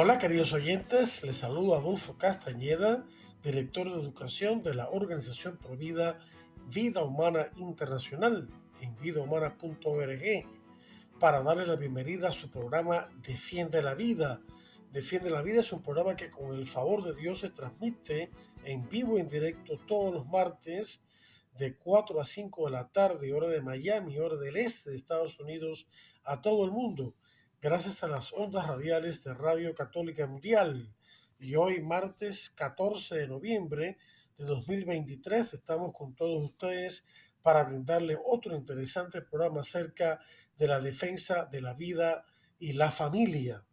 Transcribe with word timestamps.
Hola 0.00 0.20
queridos 0.20 0.52
oyentes, 0.52 1.24
les 1.24 1.38
saludo 1.38 1.74
Adolfo 1.74 2.16
Castañeda, 2.16 3.04
director 3.42 3.92
de 3.92 4.00
educación 4.00 4.62
de 4.62 4.72
la 4.72 4.88
Organización 4.90 5.56
Provida 5.56 6.20
Vida 6.68 7.02
Humana 7.02 7.50
Internacional 7.56 8.48
en 8.80 8.94
vidahumana.org 9.00 10.22
para 11.18 11.42
darles 11.42 11.66
la 11.66 11.74
bienvenida 11.74 12.28
a 12.28 12.30
su 12.30 12.48
programa 12.48 13.08
Defiende 13.26 13.82
la 13.82 13.96
Vida. 13.96 14.40
Defiende 14.92 15.30
la 15.30 15.42
Vida 15.42 15.62
es 15.62 15.72
un 15.72 15.82
programa 15.82 16.14
que 16.14 16.30
con 16.30 16.54
el 16.54 16.64
favor 16.64 17.02
de 17.02 17.20
Dios 17.20 17.40
se 17.40 17.50
transmite 17.50 18.30
en 18.62 18.88
vivo 18.88 19.18
y 19.18 19.22
en 19.22 19.28
directo 19.28 19.80
todos 19.88 20.14
los 20.14 20.26
martes 20.28 21.02
de 21.56 21.76
4 21.76 22.20
a 22.20 22.24
5 22.24 22.66
de 22.66 22.70
la 22.70 22.88
tarde, 22.88 23.34
hora 23.34 23.48
de 23.48 23.62
Miami, 23.62 24.16
hora 24.20 24.36
del 24.36 24.58
este 24.58 24.90
de 24.90 24.96
Estados 24.96 25.40
Unidos, 25.40 25.88
a 26.22 26.40
todo 26.40 26.64
el 26.64 26.70
mundo 26.70 27.16
gracias 27.60 28.04
a 28.04 28.08
las 28.08 28.32
ondas 28.32 28.68
radiales 28.68 29.24
de 29.24 29.34
Radio 29.34 29.74
Católica 29.74 30.26
Mundial. 30.26 30.94
Y 31.40 31.56
hoy, 31.56 31.80
martes 31.80 32.50
14 32.50 33.16
de 33.16 33.26
noviembre 33.26 33.98
de 34.36 34.44
2023, 34.44 35.54
estamos 35.54 35.92
con 35.92 36.14
todos 36.14 36.42
ustedes 36.42 37.04
para 37.42 37.64
brindarle 37.64 38.16
otro 38.24 38.54
interesante 38.54 39.22
programa 39.22 39.62
acerca 39.62 40.20
de 40.56 40.68
la 40.68 40.80
defensa 40.80 41.48
de 41.50 41.60
la 41.60 41.74
vida 41.74 42.24
y 42.60 42.74
la 42.74 42.92
familia. 42.92 43.64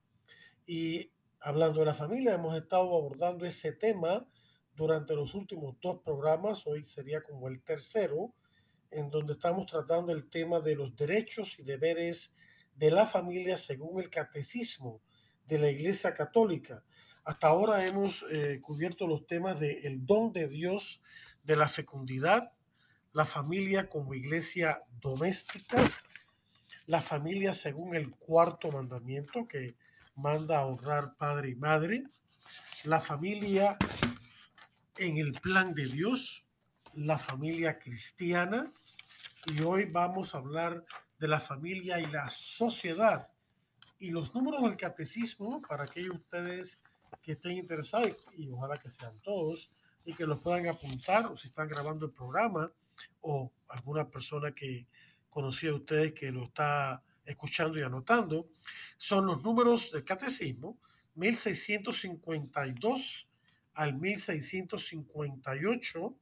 Y 0.65 1.11
hablando 1.41 1.81
de 1.81 1.85
la 1.85 1.93
familia, 1.93 2.33
hemos 2.33 2.55
estado 2.55 2.95
abordando 2.95 3.45
ese 3.45 3.71
tema 3.71 4.27
durante 4.73 5.15
los 5.15 5.35
últimos 5.35 5.75
dos 5.79 6.01
programas, 6.03 6.65
hoy 6.65 6.85
sería 6.85 7.21
como 7.21 7.47
el 7.47 7.61
tercero, 7.63 8.33
en 8.89 9.09
donde 9.09 9.33
estamos 9.33 9.67
tratando 9.67 10.11
el 10.11 10.27
tema 10.29 10.59
de 10.59 10.75
los 10.75 10.95
derechos 10.95 11.59
y 11.59 11.63
deberes 11.63 12.33
de 12.75 12.91
la 12.91 13.05
familia 13.05 13.57
según 13.57 14.01
el 14.01 14.09
catecismo 14.09 15.01
de 15.47 15.59
la 15.59 15.69
Iglesia 15.69 16.13
Católica. 16.13 16.83
Hasta 17.23 17.47
ahora 17.47 17.85
hemos 17.85 18.25
eh, 18.31 18.59
cubierto 18.61 19.07
los 19.07 19.25
temas 19.25 19.59
de 19.59 19.79
el 19.83 20.05
don 20.05 20.31
de 20.31 20.47
Dios 20.47 21.01
de 21.43 21.55
la 21.55 21.67
fecundidad, 21.67 22.51
la 23.13 23.25
familia 23.25 23.87
como 23.87 24.13
iglesia 24.13 24.83
doméstica, 24.99 25.77
la 26.85 27.01
familia 27.01 27.53
según 27.53 27.95
el 27.95 28.11
cuarto 28.11 28.71
mandamiento 28.71 29.47
que 29.47 29.75
manda 30.15 30.59
a 30.59 30.65
honrar 30.65 31.15
padre 31.15 31.49
y 31.49 31.55
madre, 31.55 32.03
la 32.83 33.01
familia 33.01 33.77
en 34.97 35.17
el 35.17 35.33
plan 35.33 35.73
de 35.73 35.87
Dios, 35.87 36.45
la 36.93 37.17
familia 37.17 37.79
cristiana, 37.79 38.71
y 39.47 39.61
hoy 39.61 39.85
vamos 39.85 40.33
a 40.33 40.39
hablar 40.39 40.83
de 41.25 41.29
la 41.29 41.41
familia 41.41 41.99
y 41.99 42.05
la 42.05 42.29
sociedad. 42.29 43.27
Y 43.97 44.11
los 44.11 44.35
números 44.35 44.61
del 44.61 44.77
catecismo, 44.77 45.59
para 45.67 45.85
aquellos 45.85 46.17
ustedes 46.17 46.79
que 47.23 47.31
estén 47.31 47.57
interesados, 47.57 48.15
y 48.37 48.47
ojalá 48.51 48.77
que 48.77 48.91
sean 48.91 49.19
todos, 49.21 49.71
y 50.05 50.13
que 50.13 50.27
los 50.27 50.39
puedan 50.39 50.67
apuntar, 50.67 51.25
o 51.25 51.35
si 51.35 51.47
están 51.47 51.67
grabando 51.67 52.05
el 52.05 52.11
programa, 52.11 52.71
o 53.21 53.51
alguna 53.69 54.07
persona 54.07 54.51
que 54.51 54.85
conocía 55.27 55.71
a 55.71 55.75
ustedes 55.75 56.13
que 56.13 56.31
lo 56.31 56.43
está 56.43 57.01
escuchando 57.25 57.79
y 57.79 57.81
anotando, 57.81 58.47
son 58.95 59.25
los 59.25 59.41
números 59.41 59.91
del 59.91 60.03
catecismo 60.03 60.77
1652 61.15 63.27
al 63.73 63.95
1658 63.95 66.15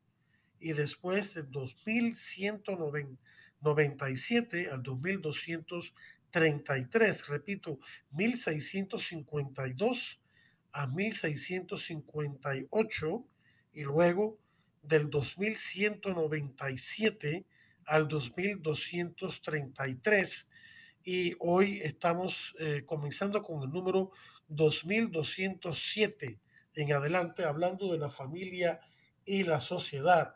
y 0.62 0.72
después 0.72 1.34
de 1.34 1.44
2190 1.44 3.33
97 3.64 4.70
al 4.70 4.84
2233, 4.84 7.28
repito, 7.28 7.80
1652 8.12 10.20
a 10.74 10.88
1658 10.88 13.26
y 13.74 13.82
luego 13.82 14.38
del 14.82 15.10
2197 15.10 17.46
al 17.86 18.08
2233 18.08 20.48
y 21.06 21.36
hoy 21.40 21.82
estamos 21.84 22.56
eh, 22.60 22.84
comenzando 22.86 23.44
con 23.44 23.62
el 23.64 23.70
número 23.70 24.12
2207 24.48 26.40
en 26.76 26.94
adelante 26.94 27.44
hablando 27.44 27.92
de 27.92 28.00
la 28.00 28.10
familia 28.10 28.80
y 29.26 29.44
la 29.44 29.60
sociedad. 29.62 30.36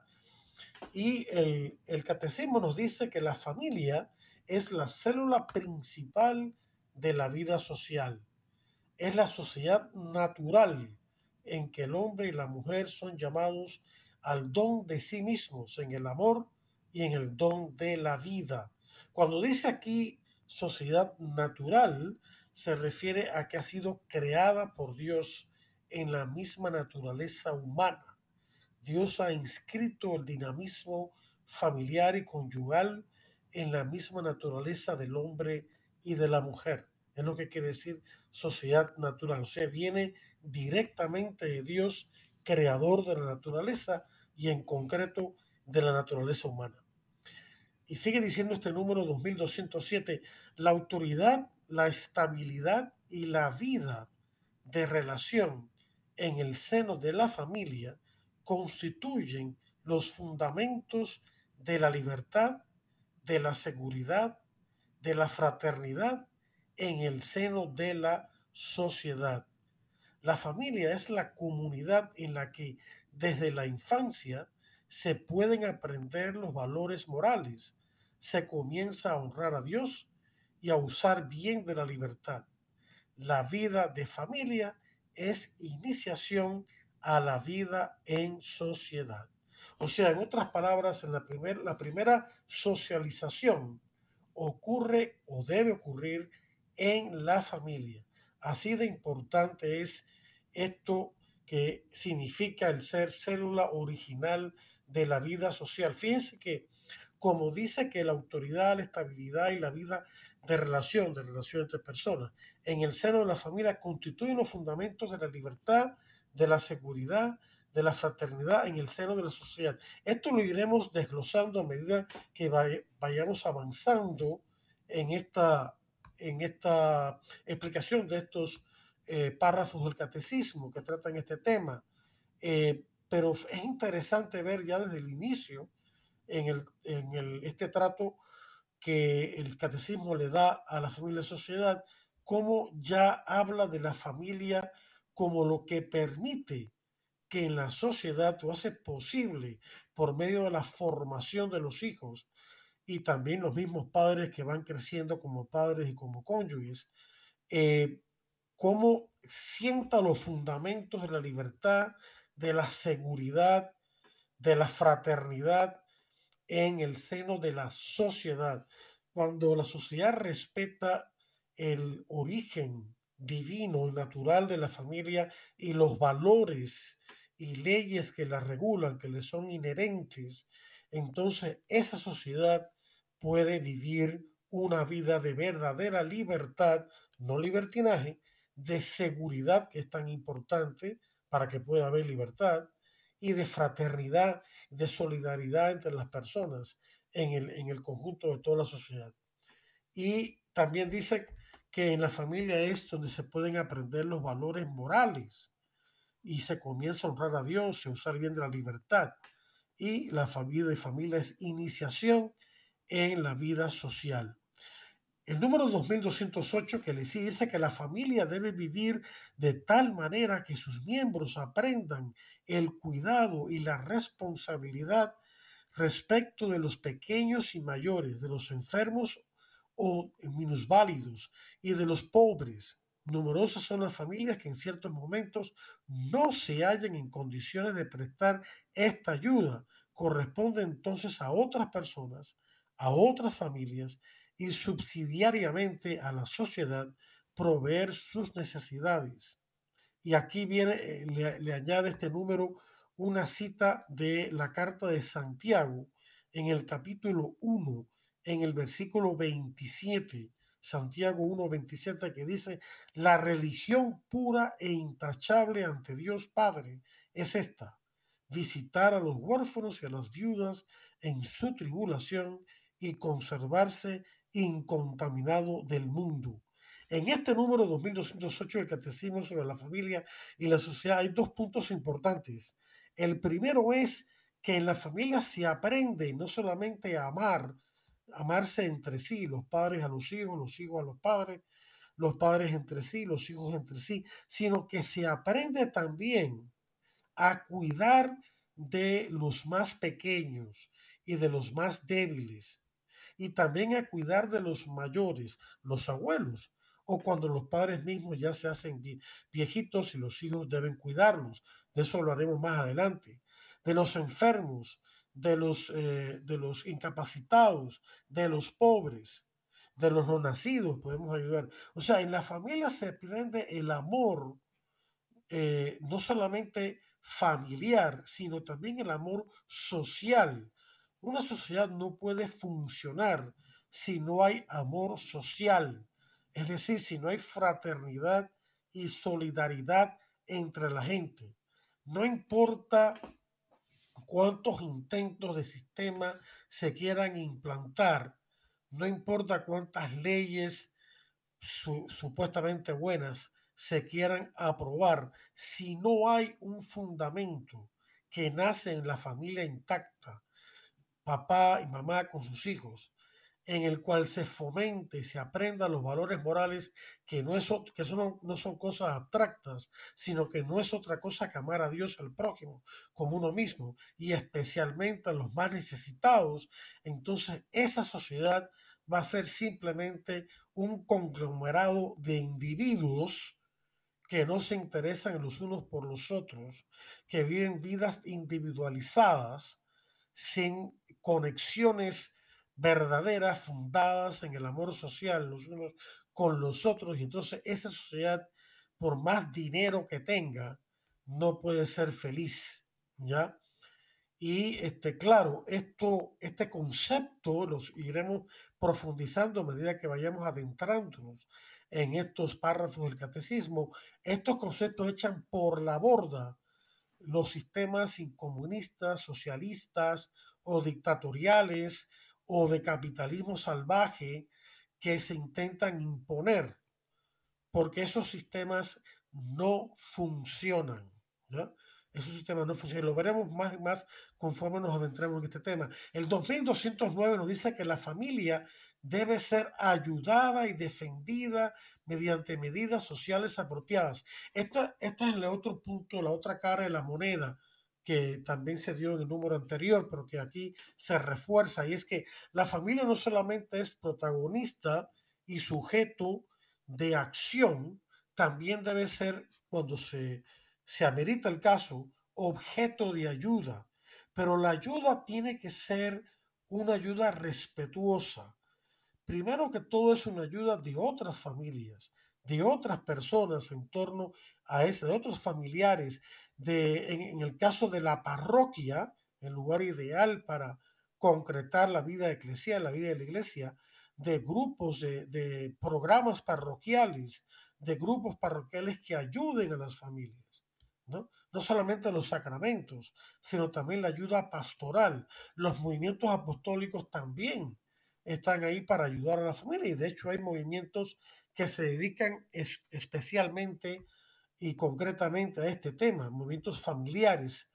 Y 0.94 1.28
el, 1.30 1.80
el 1.88 2.04
catecismo 2.04 2.60
nos 2.60 2.76
dice 2.76 3.10
que 3.10 3.22
la 3.22 3.36
familia 3.36 4.10
es 4.48 4.72
la 4.72 4.88
célula 4.88 5.48
principal 5.48 6.56
de 6.94 7.14
la 7.14 7.28
vida 7.28 7.60
social. 7.60 8.22
Es 8.98 9.16
la 9.16 9.28
sociedad 9.28 9.92
natural 9.94 10.98
en 11.44 11.72
que 11.72 11.84
el 11.84 11.96
hombre 11.96 12.28
y 12.28 12.32
la 12.32 12.48
mujer 12.48 12.90
son 12.90 13.18
llamados 13.18 13.84
al 14.22 14.52
don 14.52 14.86
de 14.88 15.00
sí 15.00 15.22
mismos 15.24 15.80
en 15.80 15.94
el 15.94 16.08
amor 16.08 16.48
y 16.92 17.04
en 17.04 17.14
el 17.14 17.38
don 17.38 17.76
de 17.78 17.98
la 17.98 18.18
vida. 18.18 18.72
Cuando 19.14 19.42
dice 19.42 19.68
aquí 19.68 20.20
sociedad 20.46 21.18
natural, 21.20 22.18
se 22.52 22.76
refiere 22.76 23.30
a 23.32 23.48
que 23.48 23.58
ha 23.58 23.62
sido 23.62 24.02
creada 24.08 24.74
por 24.74 24.96
Dios 24.96 25.52
en 25.90 26.12
la 26.12 26.26
misma 26.26 26.72
naturaleza 26.72 27.54
humana. 27.54 28.17
Dios 28.88 29.20
ha 29.20 29.34
inscrito 29.34 30.16
el 30.16 30.26
dinamismo 30.26 31.12
familiar 31.46 32.16
y 32.16 32.24
conyugal 32.24 33.04
en 33.52 33.74
la 33.74 33.84
misma 33.84 34.22
naturaleza 34.22 34.96
del 34.96 35.18
hombre 35.18 35.68
y 36.04 36.16
de 36.16 36.30
la 36.30 36.40
mujer. 36.40 36.88
Es 37.14 37.26
lo 37.26 37.36
que 37.36 37.50
quiere 37.50 37.68
decir 37.68 38.02
sociedad 38.32 38.96
natural. 38.96 39.42
O 39.42 39.46
sea, 39.46 39.68
viene 39.68 40.14
directamente 40.42 41.48
de 41.48 41.64
Dios, 41.64 42.10
creador 42.44 43.04
de 43.04 43.16
la 43.16 43.26
naturaleza 43.26 44.06
y 44.38 44.52
en 44.52 44.64
concreto 44.64 45.36
de 45.66 45.82
la 45.82 45.92
naturaleza 45.92 46.48
humana. 46.48 46.82
Y 47.88 47.98
sigue 47.98 48.22
diciendo 48.22 48.54
este 48.54 48.72
número 48.72 49.04
2207, 49.04 50.22
la 50.56 50.70
autoridad, 50.70 51.52
la 51.68 51.88
estabilidad 51.88 52.94
y 53.10 53.26
la 53.26 53.50
vida 53.50 54.08
de 54.64 54.86
relación 54.86 55.70
en 56.16 56.40
el 56.40 56.56
seno 56.56 56.96
de 56.96 57.12
la 57.12 57.28
familia 57.28 58.00
constituyen 58.48 59.58
los 59.84 60.10
fundamentos 60.10 61.22
de 61.60 61.80
la 61.80 61.90
libertad, 61.90 62.64
de 63.26 63.42
la 63.42 63.54
seguridad, 63.54 64.40
de 65.02 65.16
la 65.16 65.28
fraternidad 65.28 66.30
en 66.78 67.02
el 67.02 67.24
seno 67.24 67.66
de 67.66 67.94
la 67.94 68.30
sociedad. 68.54 69.46
La 70.22 70.38
familia 70.38 70.94
es 70.94 71.10
la 71.10 71.34
comunidad 71.34 72.14
en 72.16 72.34
la 72.34 72.54
que 72.54 72.78
desde 73.12 73.52
la 73.52 73.66
infancia 73.66 74.48
se 74.88 75.16
pueden 75.16 75.66
aprender 75.66 76.38
los 76.38 76.54
valores 76.54 77.10
morales, 77.10 77.76
se 78.18 78.48
comienza 78.48 79.12
a 79.12 79.18
honrar 79.18 79.56
a 79.56 79.62
Dios 79.62 80.08
y 80.62 80.70
a 80.70 80.78
usar 80.78 81.28
bien 81.28 81.66
de 81.66 81.76
la 81.76 81.86
libertad. 81.86 82.46
La 83.18 83.44
vida 83.44 83.90
de 83.90 84.06
familia 84.06 84.80
es 85.16 85.54
iniciación 85.58 86.66
a 87.08 87.22
la 87.22 87.40
vida 87.40 88.02
en 88.06 88.42
sociedad. 88.42 89.30
O 89.78 89.88
sea, 89.88 90.10
en 90.10 90.18
otras 90.18 90.50
palabras, 90.50 91.06
en 91.06 91.14
la, 91.14 91.24
primer, 91.24 91.60
la 91.60 91.78
primera 91.78 92.28
socialización 92.48 93.80
ocurre 94.34 95.22
o 95.26 95.46
debe 95.46 95.72
ocurrir 95.72 96.30
en 96.76 97.24
la 97.24 97.42
familia. 97.42 98.06
Así 98.42 98.76
de 98.76 98.88
importante 98.88 99.80
es 99.80 100.06
esto 100.52 101.14
que 101.46 101.86
significa 101.94 102.68
el 102.68 102.82
ser 102.82 103.14
célula 103.14 103.70
original 103.72 104.54
de 104.86 105.06
la 105.06 105.22
vida 105.22 105.54
social. 105.54 105.96
Fíjense 105.96 106.38
que 106.38 106.68
como 107.20 107.52
dice 107.52 107.90
que 107.90 108.04
la 108.04 108.12
autoridad, 108.12 108.76
la 108.76 108.84
estabilidad 108.84 109.52
y 109.52 109.60
la 109.60 109.70
vida 109.70 110.04
de 110.46 110.58
relación, 110.58 111.14
de 111.14 111.24
relación 111.24 111.62
entre 111.62 111.80
personas, 111.80 112.34
en 112.66 112.82
el 112.82 112.92
seno 112.92 113.20
de 113.20 113.28
la 113.28 113.36
familia 113.36 113.80
constituyen 113.80 114.36
los 114.36 114.50
fundamentos 114.50 115.10
de 115.10 115.18
la 115.18 115.28
libertad, 115.28 115.94
de 116.38 116.48
la 116.48 116.60
seguridad, 116.60 117.40
de 117.74 117.84
la 117.84 117.94
fraternidad 117.94 118.68
en 118.68 118.78
el 118.78 118.90
seno 118.90 119.16
de 119.16 119.24
la 119.24 119.30
sociedad. 119.30 119.78
Esto 120.06 120.32
lo 120.32 120.44
iremos 120.44 120.92
desglosando 120.94 121.60
a 121.60 121.68
medida 121.68 122.08
que 122.34 122.50
vayamos 123.00 123.46
avanzando 123.46 124.42
en 124.88 125.12
esta, 125.12 125.76
en 126.18 126.42
esta 126.42 127.20
explicación 127.46 128.08
de 128.08 128.20
estos 128.20 128.64
eh, 129.08 129.32
párrafos 129.32 129.84
del 129.84 129.96
catecismo 129.96 130.72
que 130.72 130.82
tratan 130.82 131.18
este 131.18 131.38
tema. 131.38 131.84
Eh, 132.40 132.84
pero 133.10 133.34
es 133.34 133.64
interesante 133.64 134.44
ver 134.44 134.66
ya 134.66 134.80
desde 134.80 134.98
el 134.98 135.10
inicio 135.10 135.70
en, 136.28 136.48
el, 136.48 136.66
en 136.84 137.16
el, 137.16 137.44
este 137.44 137.70
trato 137.70 138.18
que 138.80 139.36
el 139.36 139.58
catecismo 139.58 140.16
le 140.16 140.30
da 140.30 140.52
a 140.68 140.80
la 140.80 140.90
familia 140.90 141.22
y 141.22 141.24
sociedad, 141.24 141.84
cómo 142.24 142.70
ya 142.74 143.12
habla 143.26 143.68
de 143.68 143.80
la 143.80 143.94
familia 143.94 144.72
como 145.18 145.46
lo 145.46 145.66
que 145.66 145.82
permite 145.82 146.72
que 147.28 147.46
en 147.46 147.56
la 147.56 147.72
sociedad 147.72 148.38
o 148.44 148.52
hace 148.52 148.72
posible 148.72 149.60
por 149.96 150.16
medio 150.16 150.44
de 150.44 150.52
la 150.52 150.64
formación 150.64 151.50
de 151.50 151.60
los 151.60 151.82
hijos 151.82 152.28
y 152.86 153.00
también 153.00 153.42
los 153.42 153.56
mismos 153.56 153.90
padres 153.90 154.30
que 154.30 154.44
van 154.44 154.62
creciendo 154.62 155.20
como 155.20 155.48
padres 155.48 155.90
y 155.90 155.96
como 155.96 156.24
cónyuges, 156.24 156.92
eh, 157.50 158.00
cómo 158.56 159.10
sienta 159.24 160.04
los 160.04 160.20
fundamentos 160.20 161.02
de 161.02 161.10
la 161.10 161.20
libertad, 161.20 161.94
de 162.36 162.54
la 162.54 162.68
seguridad, 162.68 163.74
de 164.38 164.56
la 164.56 164.68
fraternidad 164.68 165.82
en 166.48 166.80
el 166.80 166.96
seno 166.96 167.40
de 167.40 167.54
la 167.54 167.72
sociedad. 167.72 168.68
Cuando 169.10 169.56
la 169.56 169.64
sociedad 169.64 170.14
respeta 170.14 171.12
el 171.56 172.06
origen 172.08 172.96
divino 173.18 173.88
y 173.88 173.92
natural 173.92 174.48
de 174.48 174.58
la 174.58 174.68
familia 174.68 175.32
y 175.58 175.74
los 175.74 175.98
valores 175.98 177.00
y 177.38 177.56
leyes 177.56 178.12
que 178.12 178.26
la 178.26 178.40
regulan, 178.40 178.98
que 178.98 179.10
le 179.10 179.24
son 179.24 179.50
inherentes, 179.50 180.48
entonces 180.92 181.60
esa 181.68 181.98
sociedad 181.98 182.70
puede 183.20 183.60
vivir 183.60 184.26
una 184.50 184.84
vida 184.86 185.20
de 185.20 185.34
verdadera 185.34 186.04
libertad, 186.04 186.88
no 187.18 187.40
libertinaje, 187.40 188.20
de 188.56 188.82
seguridad 188.82 189.70
que 189.70 189.80
es 189.80 189.90
tan 189.90 190.10
importante 190.10 191.00
para 191.30 191.48
que 191.48 191.60
pueda 191.60 191.88
haber 191.88 192.06
libertad 192.06 192.70
y 193.20 193.34
de 193.34 193.46
fraternidad, 193.46 194.42
de 194.70 194.88
solidaridad 194.88 195.72
entre 195.72 195.94
las 195.94 196.10
personas 196.10 196.80
en 197.12 197.34
el, 197.34 197.50
en 197.52 197.70
el 197.70 197.84
conjunto 197.84 198.36
de 198.36 198.42
toda 198.42 198.58
la 198.58 198.66
sociedad. 198.66 199.14
Y 199.94 200.40
también 200.54 200.90
dice 200.90 201.28
que 201.72 201.94
en 201.94 202.02
la 202.02 202.10
familia 202.10 202.60
es 202.60 202.90
donde 202.90 203.10
se 203.10 203.24
pueden 203.24 203.58
aprender 203.58 204.06
los 204.06 204.24
valores 204.24 204.68
morales 204.68 205.54
y 206.24 206.42
se 206.42 206.60
comienza 206.60 207.08
a 207.08 207.12
honrar 207.12 207.36
a 207.36 207.44
Dios 207.44 207.86
y 207.86 207.90
a 207.90 207.92
usar 207.92 208.18
bien 208.18 208.34
de 208.34 208.42
la 208.42 208.48
libertad. 208.48 209.12
Y 209.78 210.10
la 210.10 210.28
familia 210.28 210.66
de 210.66 210.76
familia 210.76 211.20
es 211.20 211.36
iniciación 211.40 212.34
en 212.88 213.24
la 213.24 213.36
vida 213.36 213.70
social. 213.70 214.38
El 215.26 215.42
número 215.42 215.68
2208 215.68 216.80
que 216.80 216.94
le 216.94 217.04
sigue 217.04 217.26
dice 217.26 217.50
que 217.50 217.60
la 217.60 217.70
familia 217.70 218.26
debe 218.26 218.54
vivir 218.54 219.02
de 219.36 219.54
tal 219.56 219.94
manera 219.94 220.46
que 220.46 220.56
sus 220.56 220.86
miembros 220.86 221.38
aprendan 221.38 222.16
el 222.46 222.74
cuidado 222.80 223.50
y 223.50 223.60
la 223.60 223.78
responsabilidad 223.78 225.16
respecto 225.76 226.48
de 226.48 226.60
los 226.60 226.78
pequeños 226.78 227.56
y 227.56 227.60
mayores, 227.60 228.22
de 228.22 228.30
los 228.30 228.52
enfermos 228.52 229.27
o 229.78 230.12
minusválidos 230.24 231.32
y 231.62 231.74
de 231.74 231.86
los 231.86 232.04
pobres. 232.04 232.82
Numerosas 233.06 233.64
son 233.64 233.80
las 233.80 233.96
familias 233.96 234.38
que 234.38 234.50
en 234.50 234.56
ciertos 234.56 234.92
momentos 234.92 235.54
no 235.88 236.34
se 236.34 236.66
hallan 236.66 236.96
en 236.96 237.10
condiciones 237.10 237.74
de 237.74 237.86
prestar 237.86 238.42
esta 238.74 239.14
ayuda. 239.14 239.66
Corresponde 239.94 240.64
entonces 240.64 241.22
a 241.22 241.32
otras 241.32 241.70
personas, 241.70 242.38
a 242.76 242.90
otras 242.90 243.34
familias 243.34 244.02
y 244.38 244.52
subsidiariamente 244.52 246.02
a 246.02 246.12
la 246.12 246.26
sociedad 246.26 246.88
proveer 247.34 247.94
sus 247.94 248.36
necesidades. 248.36 249.40
Y 250.04 250.14
aquí 250.14 250.46
viene, 250.46 250.74
eh, 250.74 251.38
le, 251.40 251.54
añade 251.54 251.90
este 251.90 252.10
número 252.10 252.56
una 252.98 253.28
cita 253.28 253.86
de 253.90 254.32
la 254.32 254.52
carta 254.52 254.88
de 254.88 255.02
Santiago 255.04 255.88
en 256.32 256.48
el 256.48 256.66
capítulo 256.66 257.36
1, 257.42 257.88
en 258.28 258.44
el 258.44 258.52
versículo 258.52 259.16
27, 259.16 260.30
Santiago 260.60 261.24
1, 261.24 261.48
27, 261.48 262.14
que 262.14 262.26
dice, 262.26 262.60
la 262.94 263.18
religión 263.18 264.04
pura 264.10 264.54
e 264.60 264.70
intachable 264.70 265.64
ante 265.64 265.96
Dios 265.96 266.28
Padre 266.28 266.82
es 267.14 267.36
esta, 267.36 267.80
visitar 268.28 268.94
a 268.94 269.00
los 269.00 269.16
huérfanos 269.18 269.82
y 269.82 269.86
a 269.86 269.90
las 269.90 270.12
viudas 270.12 270.66
en 271.00 271.24
su 271.24 271.56
tribulación 271.56 272.42
y 272.80 272.98
conservarse 272.98 274.04
incontaminado 274.34 275.64
del 275.64 275.86
mundo. 275.86 276.44
En 276.90 277.08
este 277.08 277.34
número 277.34 277.66
2208 277.66 278.58
del 278.58 278.68
Catecismo 278.68 279.24
sobre 279.24 279.46
la 279.46 279.56
familia 279.56 280.04
y 280.38 280.48
la 280.48 280.58
sociedad 280.58 281.00
hay 281.00 281.10
dos 281.10 281.30
puntos 281.30 281.72
importantes. 281.72 282.58
El 282.94 283.22
primero 283.22 283.72
es 283.72 284.06
que 284.42 284.58
en 284.58 284.66
la 284.66 284.76
familia 284.76 285.22
se 285.22 285.46
aprende 285.46 286.12
no 286.12 286.28
solamente 286.28 286.98
a 286.98 287.08
amar, 287.08 287.56
amarse 288.14 288.66
entre 288.66 289.00
sí, 289.00 289.28
los 289.28 289.46
padres 289.46 289.84
a 289.84 289.88
los 289.88 290.12
hijos, 290.12 290.38
los 290.38 290.60
hijos 290.60 290.82
a 290.82 290.86
los 290.86 291.00
padres, 291.00 291.42
los 291.96 292.16
padres 292.16 292.54
entre 292.54 292.82
sí, 292.82 293.06
los 293.06 293.30
hijos 293.30 293.56
entre 293.56 293.80
sí, 293.80 294.06
sino 294.28 294.68
que 294.68 294.84
se 294.84 295.08
aprende 295.08 295.68
también 295.68 296.52
a 297.16 297.46
cuidar 297.46 298.16
de 298.56 299.08
los 299.12 299.46
más 299.46 299.76
pequeños 299.76 300.72
y 301.06 301.16
de 301.16 301.30
los 301.30 301.54
más 301.54 301.86
débiles, 301.86 302.62
y 303.18 303.30
también 303.30 303.76
a 303.76 303.88
cuidar 303.88 304.30
de 304.30 304.42
los 304.42 304.68
mayores, 304.68 305.40
los 305.64 305.90
abuelos, 305.90 306.52
o 306.86 307.00
cuando 307.00 307.28
los 307.28 307.48
padres 307.50 307.84
mismos 307.84 308.18
ya 308.18 308.32
se 308.34 308.48
hacen 308.48 308.82
viejitos 309.32 309.94
y 309.94 309.98
los 309.98 310.24
hijos 310.24 310.48
deben 310.48 310.76
cuidarlos. 310.76 311.44
De 311.74 311.82
eso 311.82 312.02
lo 312.02 312.14
haremos 312.14 312.40
más 312.40 312.60
adelante. 312.60 313.22
De 313.66 313.74
los 313.74 313.96
enfermos, 313.98 314.82
de 315.18 315.36
los, 315.36 315.72
eh, 315.72 316.20
de 316.24 316.38
los 316.38 316.68
incapacitados, 316.68 317.82
de 318.08 318.30
los 318.30 318.52
pobres, 318.52 319.28
de 319.76 319.90
los 319.90 320.08
no 320.08 320.20
nacidos, 320.20 320.80
podemos 320.80 321.14
ayudar. 321.14 321.50
O 321.74 321.82
sea, 321.82 322.02
en 322.02 322.12
la 322.12 322.22
familia 322.22 322.70
se 322.70 322.90
aprende 322.90 323.48
el 323.50 323.72
amor, 323.72 324.38
eh, 325.30 325.80
no 325.82 326.00
solamente 326.00 326.82
familiar, 327.02 328.04
sino 328.06 328.44
también 328.44 328.80
el 328.80 328.92
amor 328.92 329.26
social. 329.48 330.52
Una 331.02 331.22
sociedad 331.22 331.70
no 331.70 331.96
puede 331.96 332.28
funcionar 332.28 333.34
si 333.70 334.00
no 334.00 334.24
hay 334.24 334.46
amor 334.50 335.00
social, 335.00 335.88
es 336.34 336.48
decir, 336.48 336.80
si 336.80 337.00
no 337.00 337.10
hay 337.10 337.18
fraternidad 337.18 338.32
y 338.72 338.88
solidaridad 338.88 339.98
entre 340.28 340.70
la 340.70 340.84
gente. 340.84 341.36
No 341.86 342.06
importa 342.06 342.94
cuántos 344.08 344.62
intentos 344.62 345.36
de 345.36 345.44
sistema 345.44 346.18
se 346.48 346.74
quieran 346.74 347.18
implantar, 347.18 348.18
no 348.72 348.88
importa 348.88 349.46
cuántas 349.46 349.94
leyes 349.94 350.74
supuestamente 351.40 352.72
buenas 352.72 353.32
se 353.54 353.86
quieran 353.86 354.32
aprobar, 354.36 355.12
si 355.34 355.76
no 355.76 356.10
hay 356.10 356.36
un 356.40 356.62
fundamento 356.64 357.70
que 358.10 358.32
nace 358.32 358.72
en 358.72 358.88
la 358.88 358.98
familia 358.98 359.44
intacta, 359.44 360.24
papá 361.04 361.62
y 361.62 361.68
mamá 361.68 362.06
con 362.06 362.24
sus 362.24 362.46
hijos, 362.46 362.92
en 363.48 363.64
el 363.64 363.82
cual 363.82 364.08
se 364.08 364.26
fomente 364.26 365.00
y 365.00 365.04
se 365.06 365.20
aprenda 365.20 365.70
los 365.70 365.82
valores 365.82 366.22
morales 366.22 366.74
que 367.06 367.24
no, 367.24 367.38
es, 367.38 367.50
que 367.74 367.86
son, 367.86 368.20
no 368.22 368.36
son 368.36 368.58
cosas 368.58 368.90
abstractas, 368.90 369.72
sino 369.96 370.28
que 370.28 370.44
no 370.44 370.60
es 370.60 370.74
otra 370.74 371.00
cosa 371.00 371.30
que 371.30 371.38
amar 371.38 371.62
a 371.62 371.70
Dios 371.70 371.96
y 371.98 372.04
al 372.04 372.14
prójimo 372.14 372.62
como 372.94 373.16
uno 373.16 373.32
mismo 373.32 373.78
y 373.98 374.12
especialmente 374.12 375.10
a 375.10 375.14
los 375.14 375.34
más 375.34 375.54
necesitados, 375.54 376.50
entonces 376.84 377.46
esa 377.54 377.84
sociedad 377.84 378.50
va 378.92 379.00
a 379.00 379.04
ser 379.04 379.26
simplemente 379.28 380.28
un 380.54 380.86
conglomerado 380.86 381.96
de 382.00 382.18
individuos 382.18 383.40
que 384.10 384.26
no 384.26 384.42
se 384.42 384.56
interesan 384.56 385.22
los 385.22 385.40
unos 385.40 385.66
por 385.66 385.86
los 385.86 386.12
otros, 386.12 386.68
que 387.08 387.24
viven 387.24 387.62
vidas 387.62 388.02
individualizadas, 388.04 389.62
sin 390.12 390.78
conexiones 391.02 392.17
verdaderas, 392.58 393.40
fundadas 393.40 394.24
en 394.24 394.34
el 394.36 394.46
amor 394.46 394.74
social 394.74 395.30
los 395.30 395.48
unos 395.48 395.72
con 396.12 396.42
los 396.42 396.66
otros. 396.66 397.00
Y 397.00 397.04
entonces 397.04 397.42
esa 397.46 397.70
sociedad, 397.70 398.28
por 398.78 398.98
más 398.98 399.32
dinero 399.32 399.88
que 399.88 400.00
tenga, 400.00 400.60
no 401.06 401.40
puede 401.40 401.66
ser 401.66 401.92
feliz, 401.92 402.66
¿ya? 402.98 403.40
Y 404.20 404.58
este, 404.58 404.98
claro, 404.98 405.46
esto, 405.48 406.18
este 406.20 406.50
concepto 406.50 407.46
los 407.46 407.72
iremos 407.78 408.24
profundizando 408.60 409.42
a 409.42 409.46
medida 409.46 409.78
que 409.78 409.88
vayamos 409.88 410.26
adentrándonos 410.26 411.28
en 411.70 411.94
estos 411.94 412.36
párrafos 412.36 412.86
del 412.86 412.98
catecismo. 412.98 413.72
Estos 414.04 414.38
conceptos 414.38 414.90
echan 414.90 415.28
por 415.30 415.62
la 415.62 415.78
borda 415.78 416.38
los 417.00 417.30
sistemas 417.30 418.00
incomunistas, 418.00 419.02
socialistas 419.02 420.12
o 420.44 420.62
dictatoriales 420.62 421.90
o 422.28 422.48
de 422.48 422.62
capitalismo 422.62 423.38
salvaje 423.38 424.28
que 424.80 425.00
se 425.00 425.16
intentan 425.16 425.82
imponer, 425.82 426.58
porque 427.52 427.82
esos 427.82 428.10
sistemas 428.10 428.82
no 429.12 429.74
funcionan. 429.78 430.92
¿ya? 431.30 431.52
Esos 431.94 432.14
sistemas 432.14 432.46
no 432.46 432.54
funcionan. 432.54 432.86
Lo 432.86 432.96
veremos 432.96 433.32
más 433.32 433.54
y 433.54 433.58
más 433.58 433.88
conforme 434.18 434.60
nos 434.60 434.76
adentremos 434.76 435.18
en 435.20 435.24
este 435.24 435.40
tema. 435.40 435.70
El 435.94 436.08
2209 436.08 437.18
nos 437.18 437.28
dice 437.28 437.56
que 437.56 437.66
la 437.66 437.78
familia 437.78 438.46
debe 438.82 439.20
ser 439.20 439.52
ayudada 439.58 440.48
y 440.48 440.54
defendida 440.54 441.54
mediante 441.86 442.38
medidas 442.38 442.84
sociales 442.84 443.40
apropiadas. 443.40 444.06
Esta, 444.34 444.76
este 444.80 445.10
es 445.10 445.16
el 445.16 445.24
otro 445.24 445.60
punto, 445.62 446.02
la 446.02 446.12
otra 446.12 446.40
cara 446.40 446.64
de 446.64 446.70
la 446.70 446.84
moneda 446.84 447.40
que 447.88 448.18
también 448.18 448.58
se 448.58 448.74
dio 448.74 448.96
en 448.96 449.04
el 449.04 449.08
número 449.08 449.38
anterior, 449.38 449.88
pero 449.90 450.06
que 450.06 450.20
aquí 450.20 450.54
se 450.76 451.00
refuerza, 451.00 451.66
y 451.66 451.72
es 451.72 451.86
que 451.86 452.06
la 452.34 452.46
familia 452.46 452.84
no 452.84 452.98
solamente 452.98 453.62
es 453.62 453.70
protagonista 453.70 454.92
y 455.26 455.40
sujeto 455.40 456.26
de 456.66 456.98
acción, 456.98 457.82
también 458.14 458.66
debe 458.66 458.88
ser, 458.88 459.30
cuando 459.48 459.78
se, 459.78 460.26
se 460.66 460.84
amerita 460.84 461.30
el 461.30 461.40
caso, 461.40 461.90
objeto 462.16 462.92
de 462.92 463.08
ayuda. 463.08 463.66
Pero 464.14 464.36
la 464.36 464.50
ayuda 464.50 465.06
tiene 465.06 465.40
que 465.40 465.50
ser 465.50 466.04
una 466.50 466.74
ayuda 466.74 467.12
respetuosa. 467.12 468.36
Primero 469.06 469.50
que 469.50 469.62
todo 469.62 469.94
es 469.94 470.06
una 470.06 470.24
ayuda 470.24 470.58
de 470.58 470.76
otras 470.76 471.22
familias, 471.22 471.94
de 472.28 472.44
otras 472.44 472.82
personas 472.82 473.52
en 473.52 473.70
torno 473.70 474.14
a 474.46 474.66
ese, 474.66 474.86
de 474.86 474.94
otros 474.94 475.20
familiares, 475.20 476.02
de, 476.36 476.94
en, 476.94 477.22
el 477.22 477.38
caso 477.38 477.70
de 477.70 477.82
la 477.82 478.04
parroquia, 478.04 478.94
el 479.22 479.34
lugar 479.34 479.62
ideal 479.62 480.24
para 480.24 480.60
concretar 480.98 481.70
la 481.70 481.82
vida 481.82 482.12
eclesial, 482.12 482.64
la 482.64 482.72
vida 482.72 482.90
de 482.90 482.98
la 482.98 483.04
iglesia, 483.04 483.56
de 483.96 484.20
grupos, 484.20 484.82
de, 484.82 485.06
de 485.08 485.56
programas 485.60 486.22
parroquiales, 486.22 487.26
de 487.60 487.76
grupos 487.76 488.18
parroquiales 488.18 488.80
que 488.82 488.96
ayuden 488.96 489.54
a 489.54 489.58
las 489.58 489.78
familias. 489.78 490.46
¿no? 490.86 491.10
no 491.32 491.42
solamente 491.42 491.92
los 491.92 492.08
sacramentos, 492.08 492.94
sino 493.20 493.52
también 493.52 493.82
la 493.82 493.90
ayuda 493.90 494.30
pastoral. 494.30 495.08
Los 495.36 495.60
movimientos 495.60 496.10
apostólicos 496.10 496.90
también 496.90 497.58
están 498.04 498.44
ahí 498.44 498.62
para 498.62 498.86
ayudar 498.86 499.20
a 499.20 499.24
la 499.24 499.34
familia 499.34 499.72
y 499.72 499.76
de 499.76 499.90
hecho 499.90 500.10
hay 500.10 500.18
movimientos 500.18 500.98
que 501.38 501.48
se 501.48 501.62
dedican 501.62 502.28
especialmente 502.32 503.86
y 504.40 504.56
concretamente 504.56 505.40
a 505.40 505.48
este 505.48 505.72
tema, 505.72 506.10
movimientos 506.10 506.60
familiares, 506.60 507.52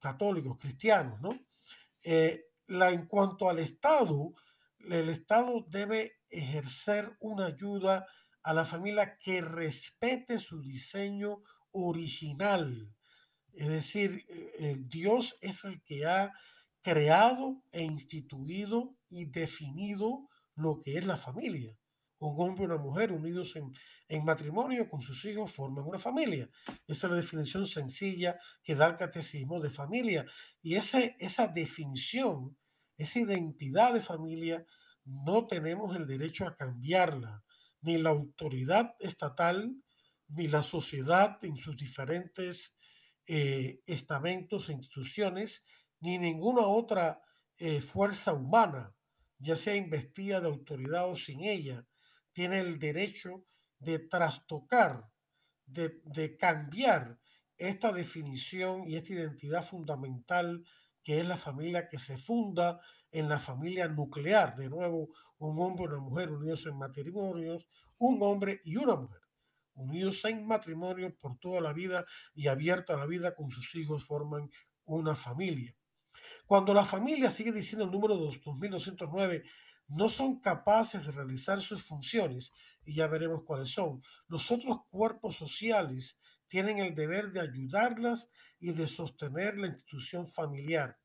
católicos, 0.00 0.58
cristianos, 0.58 1.20
¿no? 1.20 1.38
Eh, 2.02 2.46
la, 2.66 2.90
en 2.90 3.06
cuanto 3.06 3.48
al 3.48 3.60
Estado, 3.60 4.32
el 4.80 5.08
Estado 5.08 5.64
debe 5.68 6.16
ejercer 6.28 7.16
una 7.20 7.46
ayuda 7.46 8.04
a 8.42 8.52
la 8.52 8.64
familia 8.64 9.16
que 9.18 9.40
respete 9.40 10.40
su 10.40 10.60
diseño 10.60 11.42
original. 11.70 12.92
Es 13.52 13.68
decir, 13.68 14.24
eh, 14.58 14.78
Dios 14.80 15.36
es 15.42 15.64
el 15.64 15.80
que 15.84 16.06
ha 16.06 16.32
creado 16.82 17.62
e 17.70 17.84
instituido 17.84 18.96
y 19.08 19.26
definido 19.26 20.28
lo 20.56 20.80
que 20.82 20.98
es 20.98 21.06
la 21.06 21.16
familia 21.16 21.78
un 22.18 22.40
hombre 22.40 22.62
y 22.62 22.66
una 22.66 22.78
mujer 22.78 23.12
unidos 23.12 23.56
en, 23.56 24.24
matrimonio 24.24 24.88
con 24.88 25.00
sus 25.00 25.24
hijos 25.24 25.52
forman 25.52 25.84
una 25.84 25.98
familia. 25.98 26.48
Esa 26.86 27.06
es 27.06 27.10
la 27.10 27.16
definición 27.16 27.66
sencilla 27.66 28.38
que 28.62 28.74
da 28.74 28.86
el 28.86 28.96
catecismo 28.96 29.60
de 29.60 29.70
familia. 29.70 30.26
Y 30.62 30.76
ese, 30.76 31.16
esa 31.18 31.48
definición, 31.48 32.56
esa 32.96 33.20
identidad 33.20 33.92
de 33.92 34.00
familia, 34.00 34.64
no 35.04 35.46
tenemos 35.46 35.94
el 35.96 36.06
derecho 36.06 36.46
a 36.46 36.56
cambiarla. 36.56 37.42
Ni 37.82 37.98
la 37.98 38.10
autoridad 38.10 38.94
estatal, 39.00 39.76
ni 40.28 40.48
la 40.48 40.62
sociedad 40.62 41.38
en 41.42 41.56
sus 41.56 41.76
diferentes 41.76 42.76
eh, 43.26 43.80
estamentos 43.86 44.68
e 44.68 44.72
instituciones, 44.72 45.64
ni 46.00 46.18
ninguna 46.18 46.62
otra 46.62 47.20
eh, 47.58 47.80
fuerza 47.80 48.32
humana, 48.32 48.94
ya 49.38 49.56
sea 49.56 49.76
investida 49.76 50.40
de 50.40 50.48
autoridad 50.48 51.10
o 51.10 51.16
sin 51.16 51.42
ella, 51.42 51.86
tiene 52.36 52.60
el 52.60 52.78
derecho 52.78 53.46
de 53.78 53.98
trastocar, 53.98 55.10
de, 55.64 56.36
cambiar 56.38 57.18
esta 57.56 57.92
definición 57.92 58.86
y 58.86 58.96
esta 58.96 59.14
identidad 59.14 59.66
fundamental 59.66 60.62
que 61.02 61.18
es 61.18 61.26
la 61.26 61.38
familia 61.38 61.88
que 61.88 61.98
se 61.98 62.18
funda 62.18 62.78
en 63.10 63.30
la 63.30 63.38
familia 63.38 63.88
nuclear. 63.88 64.54
De 64.54 64.68
nuevo, 64.68 65.08
un 65.38 65.58
hombre 65.62 65.86
y 65.86 65.88
una 65.88 66.00
mujer 66.00 66.30
unidos 66.30 66.66
en 66.66 66.76
matrimonios, 66.76 67.66
un 67.96 68.22
hombre 68.22 68.60
y 68.64 68.76
una 68.76 68.96
mujer 68.96 69.22
unidos 69.72 70.22
en 70.26 70.46
matrimonio 70.46 71.16
por 71.18 71.38
toda 71.38 71.62
la 71.62 71.72
vida 71.72 72.04
y 72.34 72.48
abierta 72.48 72.94
a 72.94 72.98
la 72.98 73.06
vida 73.06 73.34
con 73.34 73.48
sus 73.48 73.74
hijos 73.76 74.04
forman 74.04 74.50
una 74.84 75.16
familia. 75.16 75.74
Cuando 76.46 76.74
la 76.74 76.84
familia 76.84 77.30
sigue 77.30 77.52
diciendo 77.52 77.86
el 77.86 77.90
número 77.90 78.14
2209, 78.14 79.42
no 79.88 80.08
son 80.08 80.40
capaces 80.40 81.06
de 81.06 81.12
realizar 81.12 81.60
sus 81.60 81.82
funciones, 81.84 82.52
y 82.84 82.94
ya 82.94 83.06
veremos 83.06 83.44
cuáles 83.44 83.70
son. 83.70 84.02
Los 84.28 84.50
otros 84.50 84.78
cuerpos 84.90 85.36
sociales 85.36 86.18
tienen 86.48 86.78
el 86.78 86.94
deber 86.94 87.32
de 87.32 87.40
ayudarlas 87.40 88.30
y 88.60 88.72
de 88.72 88.88
sostener 88.88 89.58
la 89.58 89.68
institución 89.68 90.28
familiar, 90.28 90.98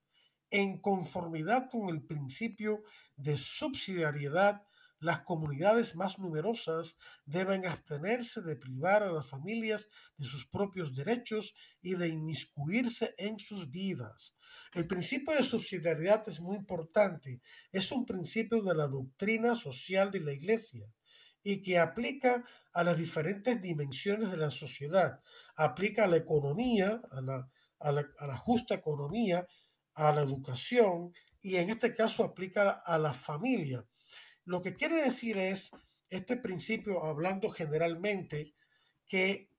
en 0.49 0.79
conformidad 0.79 1.69
con 1.69 1.89
el 1.89 2.01
principio 2.01 2.83
de 3.15 3.37
subsidiariedad 3.37 4.63
las 5.01 5.21
comunidades 5.21 5.95
más 5.95 6.19
numerosas 6.19 6.97
deben 7.25 7.65
abstenerse 7.65 8.41
de 8.41 8.55
privar 8.55 9.03
a 9.03 9.11
las 9.11 9.27
familias 9.27 9.89
de 10.17 10.25
sus 10.25 10.47
propios 10.47 10.95
derechos 10.95 11.53
y 11.81 11.95
de 11.95 12.07
inmiscuirse 12.07 13.13
en 13.17 13.39
sus 13.39 13.69
vidas. 13.69 14.35
El 14.73 14.87
principio 14.87 15.35
de 15.35 15.43
subsidiariedad 15.43 16.23
es 16.29 16.39
muy 16.39 16.55
importante. 16.55 17.41
Es 17.71 17.91
un 17.91 18.05
principio 18.05 18.61
de 18.61 18.75
la 18.75 18.87
doctrina 18.87 19.55
social 19.55 20.11
de 20.11 20.21
la 20.21 20.33
Iglesia 20.33 20.85
y 21.43 21.61
que 21.61 21.79
aplica 21.79 22.45
a 22.71 22.83
las 22.83 22.97
diferentes 22.97 23.59
dimensiones 23.61 24.31
de 24.31 24.37
la 24.37 24.51
sociedad. 24.51 25.19
Aplica 25.55 26.05
a 26.05 26.07
la 26.07 26.17
economía, 26.17 27.01
a 27.11 27.21
la, 27.21 27.49
a 27.79 27.91
la, 27.91 28.37
justa 28.37 28.75
economía, 28.75 29.47
a 29.95 30.13
la 30.13 30.21
educación 30.21 31.13
y 31.41 31.55
en 31.55 31.71
este 31.71 31.93
caso 31.95 32.23
aplica 32.23 32.69
a 32.69 32.97
la 32.99 33.13
familia. 33.13 33.83
Lo 34.45 34.61
que 34.61 34.75
quiere 34.75 34.95
decir 34.97 35.37
es 35.37 35.71
este 36.09 36.37
principio, 36.37 37.03
hablando 37.03 37.49
generalmente, 37.49 38.53
que 39.07 39.49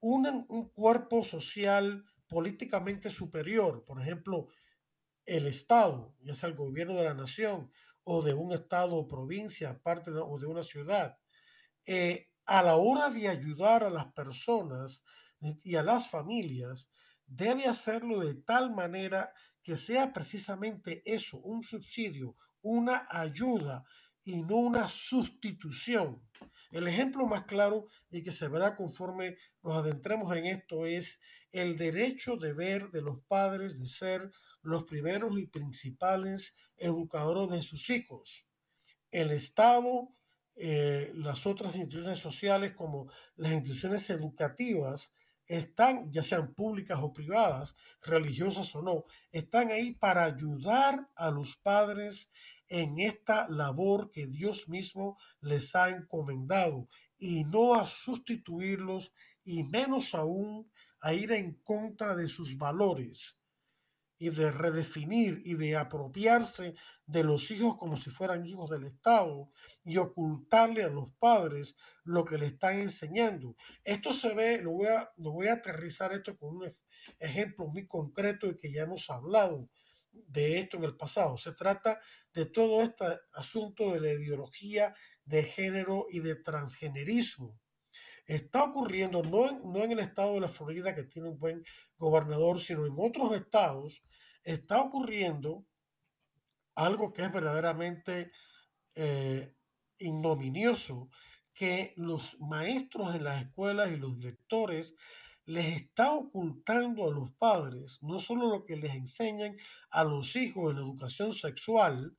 un, 0.00 0.46
un 0.48 0.68
cuerpo 0.70 1.24
social 1.24 2.04
políticamente 2.28 3.10
superior, 3.10 3.84
por 3.84 4.00
ejemplo, 4.00 4.48
el 5.24 5.46
Estado, 5.46 6.14
ya 6.20 6.34
sea 6.34 6.48
el 6.48 6.54
gobierno 6.54 6.94
de 6.94 7.04
la 7.04 7.14
nación 7.14 7.70
o 8.04 8.22
de 8.22 8.34
un 8.34 8.52
Estado 8.52 8.94
o 8.96 9.08
provincia, 9.08 9.80
parte 9.82 10.10
o 10.10 10.38
de 10.38 10.46
una 10.46 10.62
ciudad, 10.62 11.18
eh, 11.84 12.30
a 12.46 12.62
la 12.62 12.76
hora 12.76 13.10
de 13.10 13.28
ayudar 13.28 13.82
a 13.82 13.90
las 13.90 14.12
personas 14.12 15.02
y 15.62 15.74
a 15.74 15.82
las 15.82 16.08
familias, 16.08 16.90
debe 17.26 17.66
hacerlo 17.66 18.20
de 18.20 18.34
tal 18.34 18.72
manera 18.72 19.32
que 19.62 19.76
sea 19.76 20.12
precisamente 20.12 21.02
eso, 21.04 21.38
un 21.38 21.64
subsidio, 21.64 22.36
una 22.62 23.06
ayuda 23.10 23.84
y 24.26 24.42
no 24.42 24.56
una 24.56 24.88
sustitución. 24.88 26.20
El 26.72 26.88
ejemplo 26.88 27.24
más 27.26 27.44
claro 27.44 27.86
y 28.10 28.22
que 28.24 28.32
se 28.32 28.48
verá 28.48 28.76
conforme 28.76 29.36
nos 29.62 29.76
adentremos 29.76 30.36
en 30.36 30.46
esto 30.46 30.84
es 30.84 31.20
el 31.52 31.76
derecho 31.76 32.36
de 32.36 32.52
ver 32.52 32.90
de 32.90 33.02
los 33.02 33.20
padres 33.28 33.78
de 33.78 33.86
ser 33.86 34.30
los 34.62 34.82
primeros 34.84 35.38
y 35.38 35.46
principales 35.46 36.56
educadores 36.76 37.56
de 37.56 37.62
sus 37.62 37.88
hijos. 37.88 38.50
El 39.12 39.30
Estado, 39.30 40.08
eh, 40.56 41.12
las 41.14 41.46
otras 41.46 41.76
instituciones 41.76 42.18
sociales 42.18 42.74
como 42.74 43.08
las 43.36 43.52
instituciones 43.52 44.10
educativas 44.10 45.14
están, 45.46 46.10
ya 46.10 46.24
sean 46.24 46.52
públicas 46.52 46.98
o 47.00 47.12
privadas, 47.12 47.76
religiosas 48.02 48.74
o 48.74 48.82
no, 48.82 49.04
están 49.30 49.70
ahí 49.70 49.94
para 49.94 50.24
ayudar 50.24 51.08
a 51.14 51.30
los 51.30 51.56
padres 51.58 52.32
en 52.68 52.98
esta 52.98 53.48
labor 53.48 54.10
que 54.10 54.26
Dios 54.26 54.68
mismo 54.68 55.18
les 55.40 55.74
ha 55.74 55.90
encomendado 55.90 56.88
y 57.18 57.44
no 57.44 57.74
a 57.74 57.88
sustituirlos 57.88 59.12
y 59.44 59.64
menos 59.64 60.14
aún 60.14 60.70
a 61.00 61.14
ir 61.14 61.32
en 61.32 61.54
contra 61.62 62.16
de 62.16 62.28
sus 62.28 62.58
valores 62.58 63.40
y 64.18 64.30
de 64.30 64.50
redefinir 64.50 65.40
y 65.44 65.54
de 65.54 65.76
apropiarse 65.76 66.74
de 67.04 67.22
los 67.22 67.50
hijos 67.50 67.76
como 67.76 67.96
si 67.96 68.10
fueran 68.10 68.46
hijos 68.46 68.70
del 68.70 68.84
Estado 68.84 69.50
y 69.84 69.98
ocultarle 69.98 70.84
a 70.84 70.88
los 70.88 71.10
padres 71.18 71.76
lo 72.04 72.24
que 72.24 72.38
le 72.38 72.46
están 72.46 72.76
enseñando. 72.76 73.56
Esto 73.84 74.14
se 74.14 74.34
ve, 74.34 74.62
lo 74.62 74.72
voy 74.72 74.88
a, 74.88 75.10
lo 75.16 75.32
voy 75.32 75.48
a 75.48 75.54
aterrizar 75.54 76.12
esto 76.12 76.36
con 76.38 76.56
un 76.56 76.72
ejemplo 77.18 77.66
muy 77.66 77.86
concreto 77.86 78.46
y 78.48 78.58
que 78.58 78.72
ya 78.72 78.82
hemos 78.82 79.10
hablado 79.10 79.68
de 80.26 80.58
esto 80.58 80.76
en 80.76 80.84
el 80.84 80.96
pasado. 80.96 81.38
Se 81.38 81.52
trata 81.52 82.00
de 82.32 82.46
todo 82.46 82.82
este 82.82 83.04
asunto 83.34 83.92
de 83.92 84.00
la 84.00 84.12
ideología 84.12 84.94
de 85.24 85.42
género 85.42 86.06
y 86.10 86.20
de 86.20 86.36
transgenerismo. 86.36 87.58
Está 88.26 88.64
ocurriendo 88.64 89.22
no 89.22 89.48
en, 89.48 89.72
no 89.72 89.84
en 89.84 89.92
el 89.92 90.00
estado 90.00 90.34
de 90.34 90.40
la 90.40 90.48
Florida, 90.48 90.94
que 90.94 91.04
tiene 91.04 91.28
un 91.28 91.38
buen 91.38 91.64
gobernador, 91.96 92.60
sino 92.60 92.84
en 92.86 92.94
otros 92.96 93.34
estados, 93.34 94.02
está 94.42 94.80
ocurriendo 94.80 95.64
algo 96.74 97.12
que 97.12 97.22
es 97.22 97.32
verdaderamente 97.32 98.30
eh, 98.94 99.54
ignominioso, 99.98 101.08
que 101.54 101.94
los 101.96 102.38
maestros 102.38 103.14
en 103.14 103.24
las 103.24 103.42
escuelas 103.42 103.90
y 103.90 103.96
los 103.96 104.14
directores 104.16 104.94
les 105.46 105.76
está 105.76 106.12
ocultando 106.12 107.08
a 107.08 107.12
los 107.12 107.30
padres 107.32 108.00
no 108.02 108.18
solo 108.18 108.50
lo 108.50 108.64
que 108.64 108.76
les 108.76 108.94
enseñan 108.94 109.56
a 109.90 110.02
los 110.02 110.34
hijos 110.34 110.70
en 110.70 110.76
la 110.76 110.82
educación 110.82 111.32
sexual, 111.32 112.16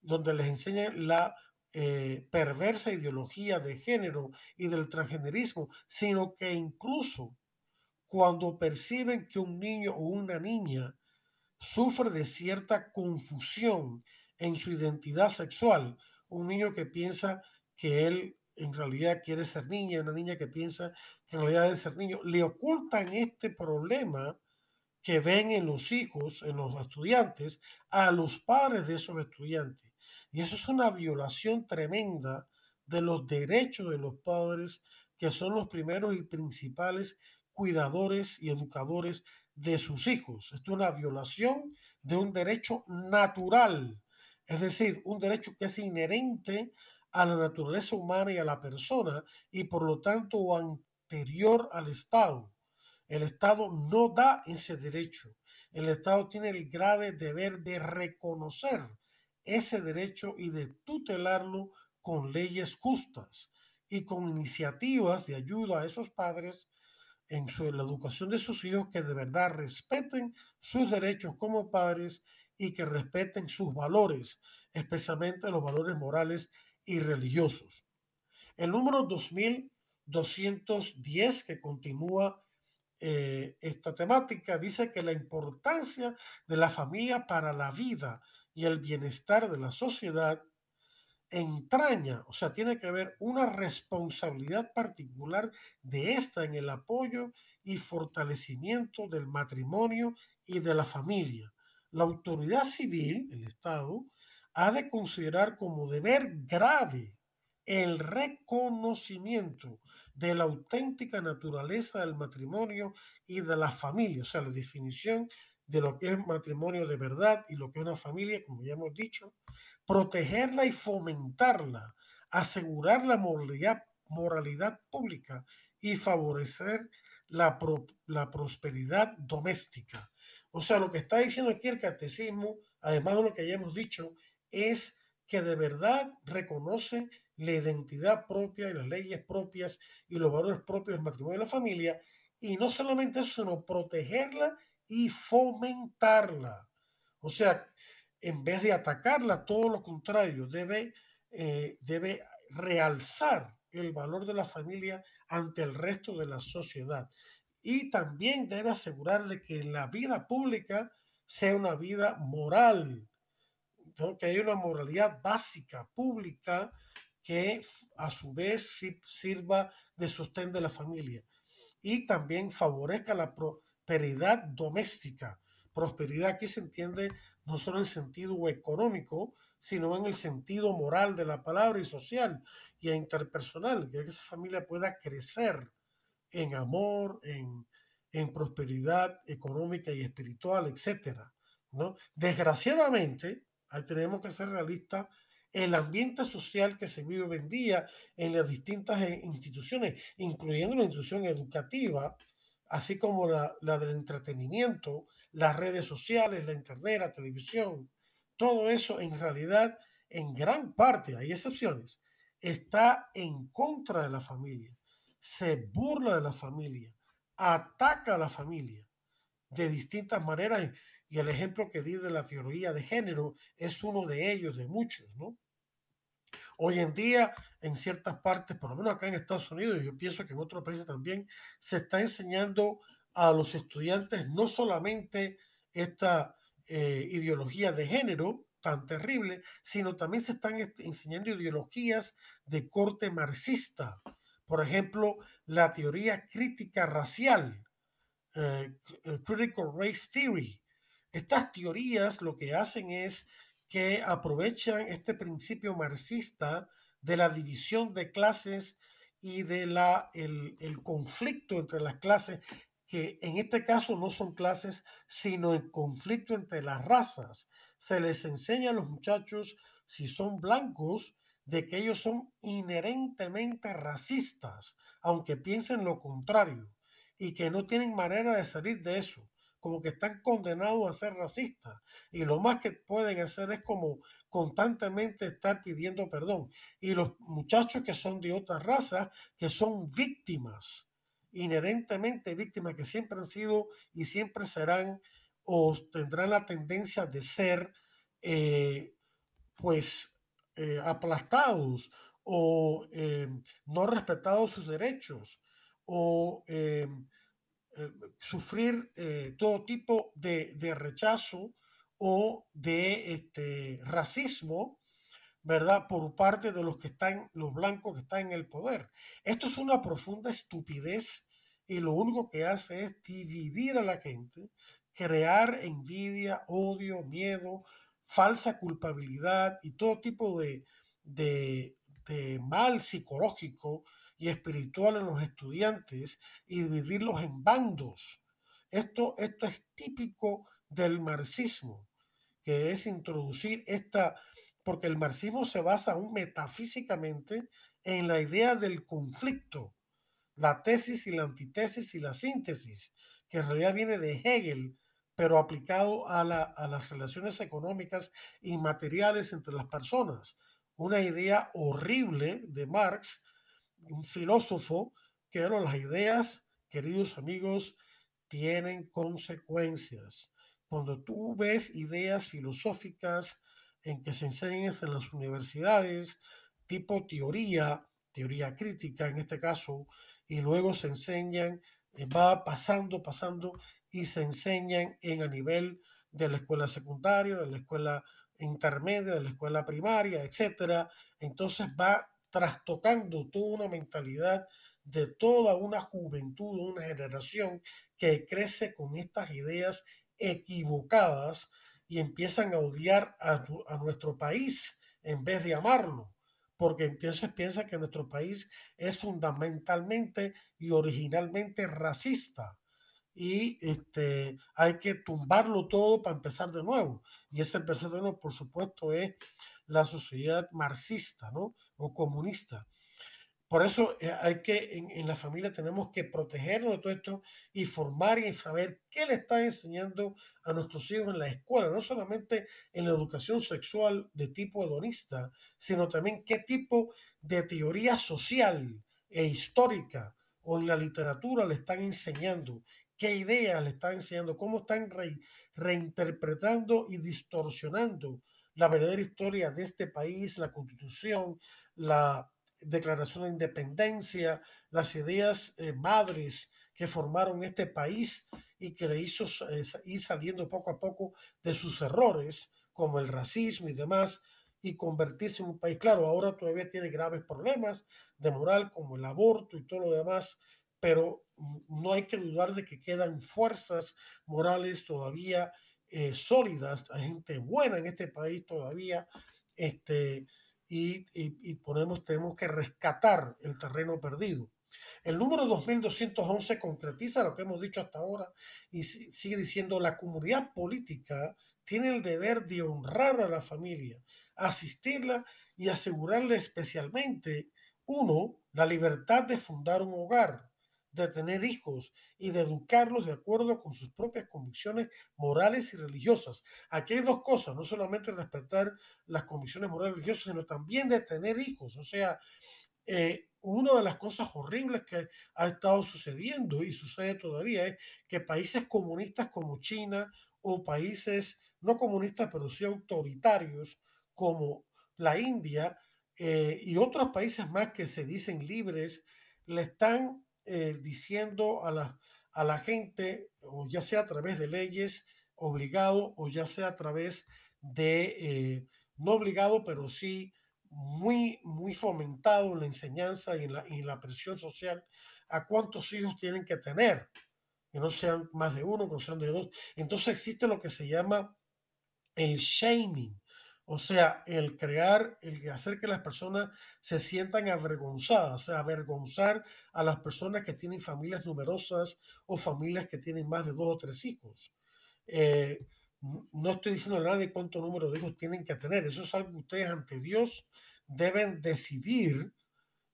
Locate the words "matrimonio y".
99.26-100.60, 112.16-113.40, 141.04-141.40